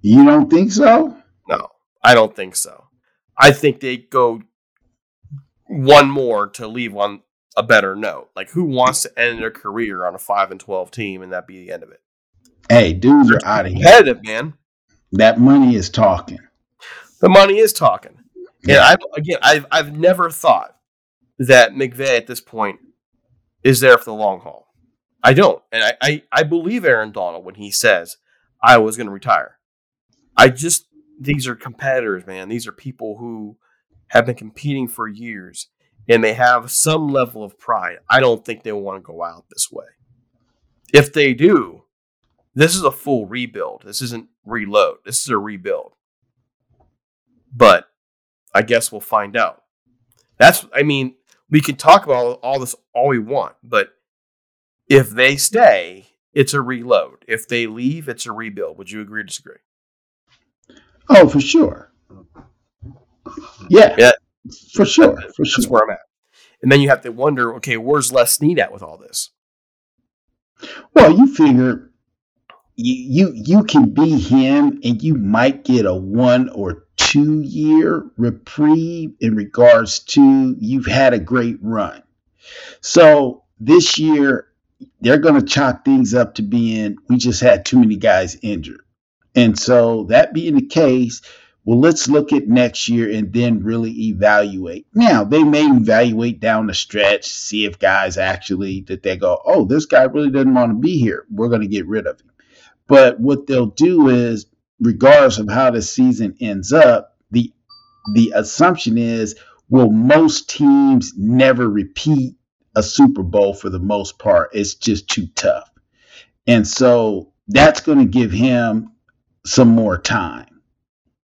You 0.00 0.24
don't 0.24 0.50
think 0.50 0.72
so? 0.72 1.16
No, 1.48 1.68
I 2.02 2.14
don't 2.14 2.34
think 2.34 2.56
so. 2.56 2.86
I 3.36 3.52
think 3.52 3.80
they 3.80 3.96
go 3.98 4.42
one 5.66 6.10
more 6.10 6.48
to 6.50 6.66
leave 6.66 6.96
on 6.96 7.22
a 7.56 7.62
better 7.62 7.94
note. 7.94 8.30
Like, 8.34 8.50
who 8.50 8.64
wants 8.64 9.02
to 9.02 9.18
end 9.18 9.40
their 9.40 9.50
career 9.50 10.06
on 10.06 10.14
a 10.14 10.18
five 10.18 10.50
and 10.50 10.60
twelve 10.60 10.90
team 10.90 11.22
and 11.22 11.32
that 11.32 11.46
be 11.46 11.64
the 11.64 11.72
end 11.72 11.82
of 11.82 11.90
it? 11.90 12.00
Hey, 12.68 12.92
dudes 12.92 13.30
are 13.30 13.40
out 13.44 13.66
of 13.66 13.72
here. 13.72 13.82
Competitive, 13.82 14.24
man. 14.24 14.54
That 15.12 15.40
money 15.40 15.74
is 15.74 15.90
talking. 15.90 16.38
The 17.20 17.28
money 17.28 17.58
is 17.58 17.72
talking. 17.72 18.16
Yeah. 18.62 18.92
And 18.92 19.00
I 19.02 19.18
again, 19.18 19.38
I've 19.42 19.66
I've 19.70 19.96
never 19.96 20.30
thought 20.30 20.76
that 21.38 21.72
McVay 21.72 22.16
at 22.16 22.26
this 22.26 22.40
point 22.40 22.80
is 23.62 23.80
there 23.80 23.98
for 23.98 24.04
the 24.04 24.14
long 24.14 24.40
haul. 24.40 24.69
I 25.22 25.32
don't. 25.34 25.62
And 25.70 25.84
I, 25.84 25.94
I, 26.00 26.22
I 26.32 26.42
believe 26.42 26.84
Aaron 26.84 27.12
Donald 27.12 27.44
when 27.44 27.56
he 27.56 27.70
says 27.70 28.16
I 28.62 28.78
was 28.78 28.96
going 28.96 29.06
to 29.06 29.12
retire. 29.12 29.58
I 30.36 30.48
just, 30.48 30.86
these 31.20 31.46
are 31.46 31.54
competitors, 31.54 32.26
man. 32.26 32.48
These 32.48 32.66
are 32.66 32.72
people 32.72 33.18
who 33.18 33.58
have 34.08 34.26
been 34.26 34.34
competing 34.34 34.88
for 34.88 35.06
years 35.06 35.68
and 36.08 36.24
they 36.24 36.34
have 36.34 36.70
some 36.70 37.08
level 37.08 37.44
of 37.44 37.58
pride. 37.58 37.98
I 38.08 38.20
don't 38.20 38.44
think 38.44 38.62
they 38.62 38.72
want 38.72 38.98
to 38.98 39.06
go 39.06 39.22
out 39.22 39.44
this 39.50 39.70
way. 39.70 39.84
If 40.92 41.12
they 41.12 41.34
do, 41.34 41.84
this 42.54 42.74
is 42.74 42.82
a 42.82 42.90
full 42.90 43.26
rebuild. 43.26 43.82
This 43.84 44.02
isn't 44.02 44.28
reload. 44.44 44.98
This 45.04 45.20
is 45.20 45.28
a 45.28 45.38
rebuild. 45.38 45.92
But 47.54 47.86
I 48.54 48.62
guess 48.62 48.90
we'll 48.90 49.00
find 49.00 49.36
out. 49.36 49.62
That's, 50.38 50.66
I 50.74 50.82
mean, 50.82 51.14
we 51.50 51.60
can 51.60 51.76
talk 51.76 52.06
about 52.06 52.40
all 52.42 52.58
this 52.58 52.74
all 52.94 53.08
we 53.08 53.18
want, 53.18 53.56
but 53.62 53.90
if 54.90 55.08
they 55.10 55.36
stay, 55.36 56.08
it's 56.34 56.52
a 56.52 56.60
reload. 56.60 57.24
If 57.26 57.48
they 57.48 57.66
leave, 57.66 58.08
it's 58.08 58.26
a 58.26 58.32
rebuild. 58.32 58.76
Would 58.76 58.90
you 58.90 59.00
agree 59.00 59.20
or 59.20 59.24
disagree? 59.24 59.56
Oh, 61.08 61.28
for 61.28 61.40
sure. 61.40 61.92
Yeah. 63.68 63.94
Yeah. 63.96 64.12
For 64.74 64.84
sure. 64.84 65.16
For 65.16 65.44
That's 65.44 65.62
sure. 65.62 65.70
where 65.70 65.84
I'm 65.84 65.90
at. 65.90 66.00
And 66.62 66.70
then 66.70 66.80
you 66.80 66.88
have 66.88 67.02
to 67.02 67.12
wonder, 67.12 67.54
okay, 67.56 67.76
where's 67.76 68.12
Les 68.12 68.32
Snead 68.32 68.58
at 68.58 68.72
with 68.72 68.82
all 68.82 68.98
this? 68.98 69.30
Well, 70.94 71.16
you 71.16 71.34
figure 71.34 71.90
you, 72.76 72.94
you 72.94 73.32
you 73.34 73.64
can 73.64 73.94
be 73.94 74.18
him 74.18 74.80
and 74.84 75.02
you 75.02 75.14
might 75.14 75.64
get 75.64 75.86
a 75.86 75.94
one 75.94 76.48
or 76.50 76.86
two 76.96 77.40
year 77.40 78.10
reprieve 78.16 79.14
in 79.20 79.36
regards 79.36 80.00
to 80.00 80.54
you've 80.58 80.86
had 80.86 81.14
a 81.14 81.18
great 81.18 81.56
run. 81.62 82.02
So 82.80 83.44
this 83.58 83.98
year 83.98 84.49
they're 85.00 85.18
going 85.18 85.40
to 85.40 85.46
chalk 85.46 85.84
things 85.84 86.14
up 86.14 86.34
to 86.34 86.42
being 86.42 86.96
we 87.08 87.16
just 87.16 87.40
had 87.40 87.64
too 87.64 87.78
many 87.78 87.96
guys 87.96 88.36
injured. 88.42 88.82
And 89.34 89.58
so, 89.58 90.04
that 90.04 90.32
being 90.34 90.56
the 90.56 90.66
case, 90.66 91.22
well, 91.64 91.78
let's 91.78 92.08
look 92.08 92.32
at 92.32 92.48
next 92.48 92.88
year 92.88 93.10
and 93.12 93.32
then 93.32 93.62
really 93.62 94.08
evaluate. 94.08 94.86
Now, 94.94 95.24
they 95.24 95.44
may 95.44 95.64
evaluate 95.64 96.40
down 96.40 96.66
the 96.66 96.74
stretch, 96.74 97.26
see 97.26 97.64
if 97.64 97.78
guys 97.78 98.16
actually 98.16 98.80
that 98.88 99.02
they 99.02 99.16
go, 99.16 99.40
oh, 99.44 99.64
this 99.66 99.86
guy 99.86 100.04
really 100.04 100.30
doesn't 100.30 100.54
want 100.54 100.70
to 100.70 100.78
be 100.78 100.98
here. 100.98 101.26
We're 101.30 101.48
going 101.48 101.60
to 101.60 101.66
get 101.68 101.86
rid 101.86 102.06
of 102.06 102.20
him. 102.20 102.30
But 102.88 103.20
what 103.20 103.46
they'll 103.46 103.66
do 103.66 104.08
is, 104.08 104.46
regardless 104.80 105.38
of 105.38 105.48
how 105.48 105.70
the 105.70 105.82
season 105.82 106.36
ends 106.40 106.72
up, 106.72 107.16
the 107.30 107.52
the 108.14 108.32
assumption 108.34 108.98
is, 108.98 109.36
will 109.68 109.90
most 109.90 110.50
teams 110.50 111.12
never 111.16 111.68
repeat 111.68 112.34
a 112.74 112.82
Super 112.82 113.22
Bowl 113.22 113.54
for 113.54 113.70
the 113.70 113.78
most 113.78 114.18
part. 114.18 114.50
It's 114.52 114.74
just 114.74 115.08
too 115.08 115.26
tough. 115.34 115.70
And 116.46 116.66
so 116.66 117.32
that's 117.48 117.80
going 117.80 117.98
to 117.98 118.04
give 118.04 118.30
him 118.30 118.92
some 119.44 119.68
more 119.68 119.98
time. 119.98 120.46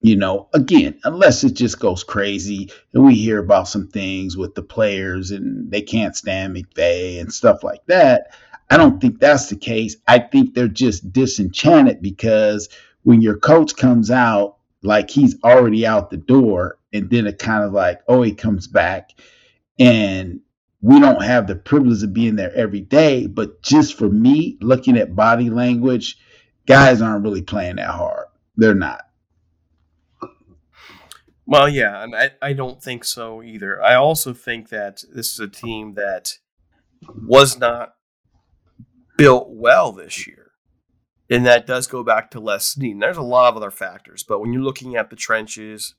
You 0.01 0.17
know, 0.17 0.49
again, 0.53 1.01
unless 1.05 1.43
it 1.43 1.55
just 1.55 1.81
goes 1.81 2.05
crazy 2.05 2.71
and 2.93 3.05
we 3.05 3.15
hear 3.15 3.39
about 3.39 3.69
some 3.69 3.89
things 3.89 4.37
with 4.37 4.55
the 4.55 4.63
players 4.63 5.31
and 5.31 5.71
they 5.71 5.83
can't 5.83 6.15
stand 6.15 6.55
McVay 6.55 7.21
and 7.21 7.33
stuff 7.33 7.65
like 7.65 7.85
that. 7.87 8.29
I 8.71 8.77
don't 8.77 9.01
think 9.01 9.19
that's 9.19 9.49
the 9.49 9.57
case. 9.57 9.97
I 10.07 10.19
think 10.19 10.55
they're 10.55 10.69
just 10.69 11.13
disenchanted 11.13 12.03
because 12.03 12.69
when 13.03 13.21
your 13.21 13.39
coach 13.39 13.77
comes 13.77 14.11
out 14.11 14.57
like 14.83 15.11
he's 15.11 15.37
already 15.43 15.87
out 15.87 16.11
the 16.11 16.17
door, 16.17 16.79
and 16.93 17.11
then 17.11 17.27
it 17.27 17.39
kind 17.39 17.65
of 17.65 17.73
like, 17.73 18.01
oh, 18.09 18.23
he 18.23 18.33
comes 18.33 18.67
back, 18.67 19.11
and 19.79 20.41
we 20.81 21.01
don't 21.01 21.23
have 21.23 21.47
the 21.47 21.57
privilege 21.57 22.03
of 22.03 22.13
being 22.13 22.37
there 22.37 22.55
every 22.55 22.81
day. 22.81 23.27
But 23.27 23.63
just 23.63 23.97
for 23.97 24.09
me, 24.09 24.59
looking 24.61 24.97
at 24.97 25.17
body 25.17 25.51
language, 25.51 26.17
guys 26.67 27.01
aren't 27.01 27.25
really 27.25 27.43
playing 27.43 27.77
that 27.77 27.91
hard. 27.91 28.27
They're 28.57 28.75
not. 28.75 29.03
Well, 31.49 31.69
yeah, 31.69 32.03
and 32.03 32.15
I, 32.15 32.31
I 32.43 32.53
don't 32.55 32.83
think 32.83 33.05
so 33.05 33.41
either. 33.41 33.81
I 33.81 33.95
also 33.95 34.33
think 34.33 34.69
that 34.71 35.05
this 35.15 35.33
is 35.33 35.39
a 35.39 35.47
team 35.47 35.95
that 35.95 36.33
was 37.07 37.59
not 37.59 37.95
built 39.17 39.49
well 39.51 39.93
this 39.93 40.27
year. 40.27 40.51
And 41.31 41.47
that 41.47 41.67
does 41.67 41.87
go 41.87 42.03
back 42.03 42.31
to 42.33 42.41
Les 42.41 42.67
Snead. 42.67 43.01
There's 43.01 43.17
a 43.17 43.23
lot 43.23 43.49
of 43.49 43.57
other 43.57 43.71
factors, 43.71 44.23
but 44.23 44.41
when 44.41 44.53
you're 44.53 44.63
looking 44.63 44.97
at 44.97 45.11
the 45.11 45.17
trenches 45.17 45.95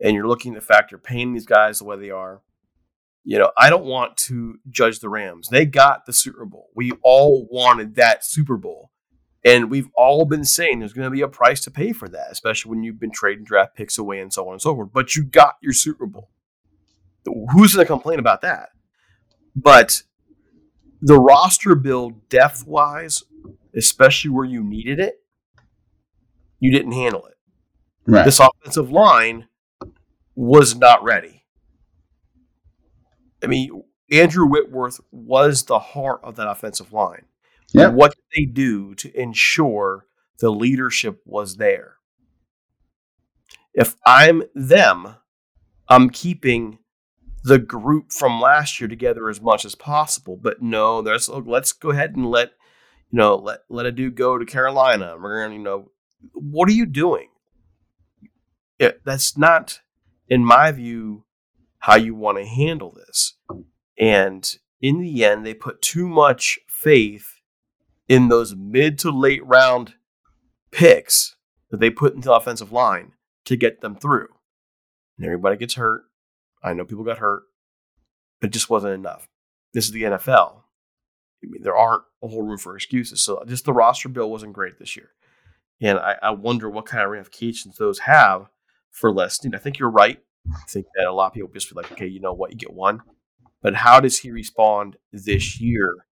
and 0.00 0.14
you're 0.14 0.28
looking 0.28 0.54
at 0.54 0.60
the 0.60 0.66
fact 0.66 0.90
you're 0.90 0.98
paying 0.98 1.32
these 1.32 1.46
guys 1.46 1.78
the 1.78 1.84
way 1.84 1.96
they 1.96 2.10
are, 2.10 2.42
you 3.24 3.38
know, 3.38 3.50
I 3.56 3.70
don't 3.70 3.84
want 3.86 4.16
to 4.18 4.58
judge 4.68 5.00
the 5.00 5.08
Rams. 5.08 5.48
They 5.48 5.64
got 5.64 6.04
the 6.04 6.12
Super 6.12 6.44
Bowl. 6.44 6.68
We 6.74 6.92
all 7.02 7.46
wanted 7.50 7.94
that 7.96 8.24
Super 8.24 8.56
Bowl. 8.56 8.90
And 9.44 9.70
we've 9.70 9.88
all 9.94 10.24
been 10.24 10.44
saying 10.44 10.78
there's 10.78 10.94
going 10.94 11.06
to 11.06 11.10
be 11.10 11.20
a 11.20 11.28
price 11.28 11.60
to 11.62 11.70
pay 11.70 11.92
for 11.92 12.08
that, 12.08 12.28
especially 12.30 12.70
when 12.70 12.82
you've 12.82 13.00
been 13.00 13.10
trading 13.10 13.44
draft 13.44 13.74
picks 13.74 13.98
away 13.98 14.20
and 14.20 14.32
so 14.32 14.46
on 14.46 14.54
and 14.54 14.62
so 14.62 14.74
forth. 14.74 14.90
But 14.92 15.16
you 15.16 15.24
got 15.24 15.56
your 15.62 15.72
Super 15.74 16.06
Bowl. 16.06 16.30
Who's 17.52 17.74
going 17.74 17.86
to 17.86 17.92
complain 17.92 18.18
about 18.18 18.42
that? 18.42 18.70
But 19.56 20.02
the 21.00 21.18
roster 21.18 21.74
build, 21.74 22.28
depth 22.28 22.66
wise, 22.66 23.22
especially 23.76 24.30
where 24.30 24.46
you 24.46 24.62
needed 24.62 24.98
it, 24.98 25.22
you 26.58 26.70
didn't 26.72 26.92
handle 26.92 27.26
it. 27.26 27.36
Right. 28.06 28.24
This 28.24 28.40
offensive 28.40 28.90
line 28.90 29.48
was 30.34 30.74
not 30.74 31.02
ready. 31.02 31.43
I 33.44 33.46
mean, 33.46 33.84
Andrew 34.10 34.46
Whitworth 34.46 35.00
was 35.10 35.64
the 35.64 35.78
heart 35.78 36.20
of 36.22 36.36
that 36.36 36.48
offensive 36.48 36.92
line. 36.92 37.26
What 37.90 38.14
did 38.14 38.24
they 38.36 38.44
do 38.44 38.94
to 38.96 39.20
ensure 39.20 40.06
the 40.38 40.50
leadership 40.50 41.20
was 41.24 41.56
there? 41.56 41.96
If 43.72 43.96
I'm 44.06 44.44
them, 44.54 45.16
I'm 45.88 46.10
keeping 46.10 46.78
the 47.42 47.58
group 47.58 48.12
from 48.12 48.40
last 48.40 48.80
year 48.80 48.88
together 48.88 49.28
as 49.28 49.40
much 49.40 49.64
as 49.64 49.74
possible. 49.74 50.38
But 50.40 50.62
no, 50.62 51.02
there's 51.02 51.28
let's 51.28 51.72
go 51.72 51.90
ahead 51.90 52.16
and 52.16 52.30
let 52.30 52.52
you 53.10 53.18
know 53.18 53.36
let 53.36 53.60
let 53.68 53.86
a 53.86 53.92
dude 53.92 54.14
go 54.14 54.38
to 54.38 54.46
Carolina. 54.46 55.16
We're 55.20 55.42
gonna 55.42 55.54
you 55.54 55.62
know 55.62 55.90
what 56.32 56.68
are 56.68 56.72
you 56.72 56.86
doing? 56.86 57.28
It, 58.78 59.02
that's 59.04 59.36
not, 59.36 59.80
in 60.28 60.44
my 60.44 60.72
view, 60.72 61.24
how 61.84 61.96
you 61.96 62.14
want 62.14 62.38
to 62.38 62.46
handle 62.46 62.90
this. 62.90 63.34
And 63.98 64.50
in 64.80 65.00
the 65.00 65.22
end, 65.22 65.44
they 65.44 65.52
put 65.52 65.82
too 65.82 66.08
much 66.08 66.58
faith 66.66 67.42
in 68.08 68.28
those 68.28 68.56
mid 68.56 68.98
to 69.00 69.10
late 69.10 69.44
round 69.44 69.92
picks 70.70 71.36
that 71.70 71.80
they 71.80 71.90
put 71.90 72.14
into 72.14 72.28
the 72.28 72.34
offensive 72.34 72.72
line 72.72 73.12
to 73.44 73.54
get 73.54 73.82
them 73.82 73.96
through. 73.96 74.28
And 75.18 75.26
everybody 75.26 75.58
gets 75.58 75.74
hurt. 75.74 76.04
I 76.62 76.72
know 76.72 76.86
people 76.86 77.04
got 77.04 77.18
hurt, 77.18 77.42
but 78.40 78.48
it 78.48 78.54
just 78.54 78.70
wasn't 78.70 78.94
enough. 78.94 79.28
This 79.74 79.84
is 79.84 79.92
the 79.92 80.04
NFL. 80.04 80.62
I 81.42 81.46
mean, 81.46 81.62
there 81.62 81.76
aren't 81.76 82.04
a 82.22 82.28
whole 82.28 82.44
room 82.44 82.56
for 82.56 82.74
excuses. 82.76 83.22
So 83.22 83.44
just 83.46 83.66
the 83.66 83.74
roster 83.74 84.08
bill 84.08 84.30
wasn't 84.30 84.54
great 84.54 84.78
this 84.78 84.96
year. 84.96 85.10
And 85.82 85.98
I, 85.98 86.16
I 86.22 86.30
wonder 86.30 86.70
what 86.70 86.86
kind 86.86 87.04
of 87.04 87.10
ramifications 87.10 87.76
those 87.76 87.98
have 88.00 88.48
for 88.90 89.12
Les 89.12 89.36
Snead. 89.36 89.54
I 89.54 89.58
think 89.58 89.78
you're 89.78 89.90
right. 89.90 90.22
I 90.52 90.60
think 90.68 90.86
that 90.96 91.06
a 91.06 91.12
lot 91.12 91.28
of 91.28 91.32
people 91.32 91.50
just 91.52 91.68
be 91.70 91.74
like, 91.74 91.90
okay, 91.92 92.06
you 92.06 92.20
know 92.20 92.32
what, 92.32 92.52
you 92.52 92.58
get 92.58 92.72
one. 92.72 93.02
But 93.62 93.74
how 93.74 94.00
does 94.00 94.18
he 94.18 94.30
respond 94.30 94.96
this 95.12 95.60
year? 95.60 96.06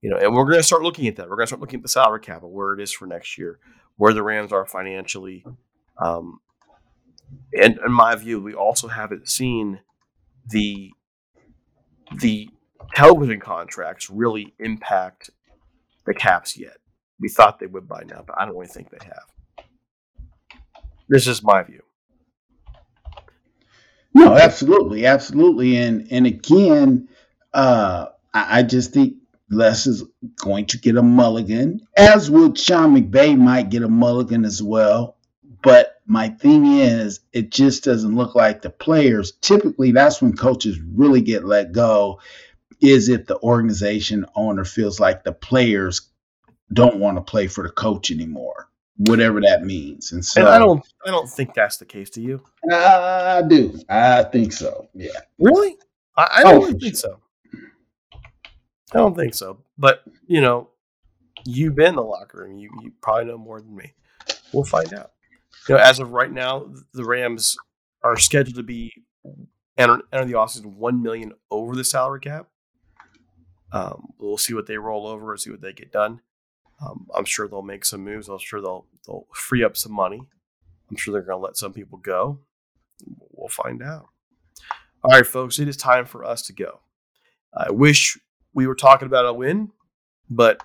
You 0.00 0.10
know, 0.10 0.16
and 0.16 0.34
we're 0.34 0.44
going 0.44 0.58
to 0.58 0.62
start 0.62 0.82
looking 0.82 1.08
at 1.08 1.16
that. 1.16 1.28
We're 1.28 1.36
going 1.36 1.46
to 1.46 1.48
start 1.48 1.60
looking 1.60 1.80
at 1.80 1.82
the 1.82 1.88
salary 1.88 2.20
cap 2.20 2.42
and 2.42 2.52
where 2.52 2.74
it 2.74 2.80
is 2.80 2.92
for 2.92 3.06
next 3.06 3.36
year, 3.36 3.58
where 3.96 4.12
the 4.12 4.22
Rams 4.22 4.52
are 4.52 4.66
financially. 4.66 5.44
Um, 5.98 6.40
and 7.52 7.78
in 7.84 7.92
my 7.92 8.14
view, 8.14 8.40
we 8.40 8.54
also 8.54 8.88
haven't 8.88 9.28
seen 9.28 9.80
the 10.48 10.92
the 12.20 12.50
television 12.94 13.40
contracts 13.40 14.10
really 14.10 14.54
impact 14.58 15.30
the 16.06 16.14
caps 16.14 16.56
yet. 16.56 16.76
We 17.18 17.28
thought 17.28 17.58
they 17.58 17.66
would 17.66 17.88
by 17.88 18.02
now, 18.06 18.22
but 18.26 18.38
I 18.38 18.44
don't 18.44 18.54
really 18.54 18.66
think 18.66 18.90
they 18.90 19.04
have. 19.04 19.66
This 21.08 21.26
is 21.26 21.42
my 21.42 21.62
view. 21.62 21.82
No, 24.14 24.34
absolutely, 24.36 25.06
absolutely, 25.06 25.76
and 25.76 26.06
and 26.10 26.26
again, 26.26 27.08
uh, 27.52 28.06
I, 28.32 28.60
I 28.60 28.62
just 28.62 28.92
think 28.92 29.16
Les 29.50 29.86
is 29.86 30.04
going 30.36 30.66
to 30.66 30.78
get 30.78 30.96
a 30.96 31.02
mulligan, 31.02 31.80
as 31.96 32.30
would 32.30 32.58
Sean 32.58 32.94
McVay 32.96 33.36
might 33.36 33.70
get 33.70 33.82
a 33.82 33.88
mulligan 33.88 34.44
as 34.44 34.62
well. 34.62 35.16
But 35.62 36.00
my 36.06 36.28
thing 36.28 36.66
is, 36.66 37.20
it 37.32 37.50
just 37.50 37.84
doesn't 37.84 38.14
look 38.14 38.34
like 38.34 38.62
the 38.62 38.70
players. 38.70 39.32
Typically, 39.40 39.92
that's 39.92 40.20
when 40.22 40.36
coaches 40.36 40.78
really 40.80 41.20
get 41.22 41.44
let 41.44 41.72
go. 41.72 42.20
Is 42.80 43.08
if 43.08 43.26
the 43.26 43.38
organization 43.38 44.26
owner 44.36 44.64
feels 44.64 45.00
like 45.00 45.24
the 45.24 45.32
players 45.32 46.02
don't 46.72 47.00
want 47.00 47.16
to 47.16 47.22
play 47.22 47.46
for 47.46 47.64
the 47.64 47.72
coach 47.72 48.10
anymore, 48.10 48.68
whatever 48.96 49.40
that 49.40 49.62
means. 49.64 50.12
And 50.12 50.24
so 50.24 50.40
And 50.40 50.48
I 50.50 50.58
don't 50.58 50.84
I 51.06 51.10
don't 51.10 51.28
think 51.28 51.54
that's 51.54 51.76
the 51.76 51.84
case. 51.84 52.10
Do 52.10 52.22
you? 52.22 52.42
I 52.70 53.42
do. 53.46 53.78
I 53.88 54.22
think 54.24 54.52
so. 54.52 54.88
Yeah. 54.94 55.10
Really? 55.38 55.76
I, 56.16 56.22
I 56.22 56.40
Oh, 56.40 56.52
don't 56.52 56.60
really 56.60 56.72
for 56.74 56.78
think 56.78 56.96
so. 56.96 57.20
I 58.92 58.98
don't 58.98 59.16
think 59.16 59.34
so. 59.34 59.58
But 59.76 60.02
you 60.26 60.40
know, 60.40 60.70
you've 61.44 61.74
been 61.74 61.88
in 61.88 61.96
the 61.96 62.02
locker 62.02 62.38
room. 62.44 62.58
You 62.58 62.70
you 62.82 62.92
probably 63.00 63.24
know 63.26 63.38
more 63.38 63.60
than 63.60 63.74
me. 63.74 63.92
We'll 64.52 64.64
find 64.64 64.92
out. 64.94 65.10
You 65.68 65.74
know, 65.74 65.80
as 65.80 65.98
of 65.98 66.12
right 66.12 66.30
now, 66.30 66.66
the 66.92 67.04
Rams 67.04 67.56
are 68.02 68.16
scheduled 68.16 68.56
to 68.56 68.62
be 68.62 68.92
enter, 69.78 70.00
enter 70.12 70.26
the 70.26 70.34
offseason 70.34 70.76
one 70.76 71.02
million 71.02 71.32
over 71.50 71.74
the 71.74 71.84
salary 71.84 72.20
cap. 72.20 72.46
Um, 73.72 74.12
we'll 74.18 74.38
see 74.38 74.54
what 74.54 74.66
they 74.66 74.76
roll 74.76 75.06
over 75.06 75.32
and 75.32 75.40
see 75.40 75.50
what 75.50 75.60
they 75.60 75.72
get 75.72 75.90
done. 75.90 76.20
Um, 76.84 77.06
I'm 77.14 77.24
sure 77.24 77.48
they'll 77.48 77.62
make 77.62 77.84
some 77.84 78.04
moves. 78.04 78.28
I'm 78.28 78.38
sure 78.38 78.60
they'll 78.60 78.86
they'll 79.06 79.26
free 79.32 79.64
up 79.64 79.76
some 79.76 79.92
money. 79.92 80.22
I'm 80.90 80.96
sure 80.96 81.12
they're 81.12 81.22
going 81.22 81.38
to 81.38 81.44
let 81.44 81.56
some 81.56 81.72
people 81.72 81.98
go. 81.98 82.40
We'll 83.32 83.48
find 83.48 83.82
out. 83.82 84.08
All 85.02 85.10
right, 85.10 85.26
folks, 85.26 85.58
it 85.58 85.68
is 85.68 85.76
time 85.76 86.06
for 86.06 86.24
us 86.24 86.42
to 86.42 86.52
go. 86.52 86.80
I 87.52 87.70
wish 87.70 88.18
we 88.52 88.66
were 88.66 88.74
talking 88.74 89.06
about 89.06 89.26
a 89.26 89.32
win, 89.32 89.70
but 90.30 90.62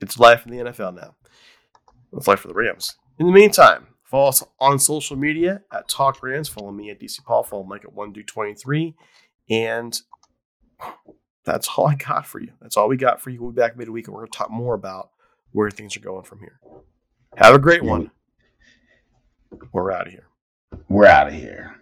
it's 0.00 0.18
life 0.18 0.46
in 0.46 0.52
the 0.52 0.70
NFL 0.70 0.94
now. 0.94 1.16
It's 2.12 2.26
life 2.26 2.40
for 2.40 2.48
the 2.48 2.54
Rams. 2.54 2.96
In 3.18 3.26
the 3.26 3.32
meantime, 3.32 3.86
follow 4.04 4.28
us 4.28 4.42
on 4.60 4.78
social 4.78 5.16
media 5.16 5.62
at 5.72 5.88
Talk 5.88 6.22
Rams. 6.22 6.48
Follow 6.48 6.70
me 6.70 6.90
at 6.90 7.00
DC 7.00 7.24
Paul. 7.24 7.44
Follow 7.44 7.64
Mike 7.64 7.84
at 7.84 7.94
1do23. 7.94 8.94
And 9.48 9.98
that's 11.44 11.68
all 11.76 11.86
I 11.86 11.94
got 11.94 12.26
for 12.26 12.40
you. 12.40 12.52
That's 12.60 12.76
all 12.76 12.88
we 12.88 12.96
got 12.96 13.20
for 13.20 13.30
you. 13.30 13.40
We'll 13.42 13.52
be 13.52 13.60
back 13.60 13.76
midweek 13.76 14.06
and 14.06 14.14
we're 14.14 14.20
going 14.20 14.30
to 14.30 14.38
talk 14.38 14.50
more 14.50 14.74
about 14.74 15.10
where 15.52 15.70
things 15.70 15.96
are 15.96 16.00
going 16.00 16.24
from 16.24 16.40
here. 16.40 16.60
Have 17.36 17.54
a 17.54 17.58
great 17.58 17.82
one. 17.82 18.10
We're 19.72 19.92
out 19.92 20.06
of 20.06 20.12
here. 20.12 20.26
We're 20.88 21.06
out 21.06 21.28
of 21.28 21.34
here. 21.34 21.81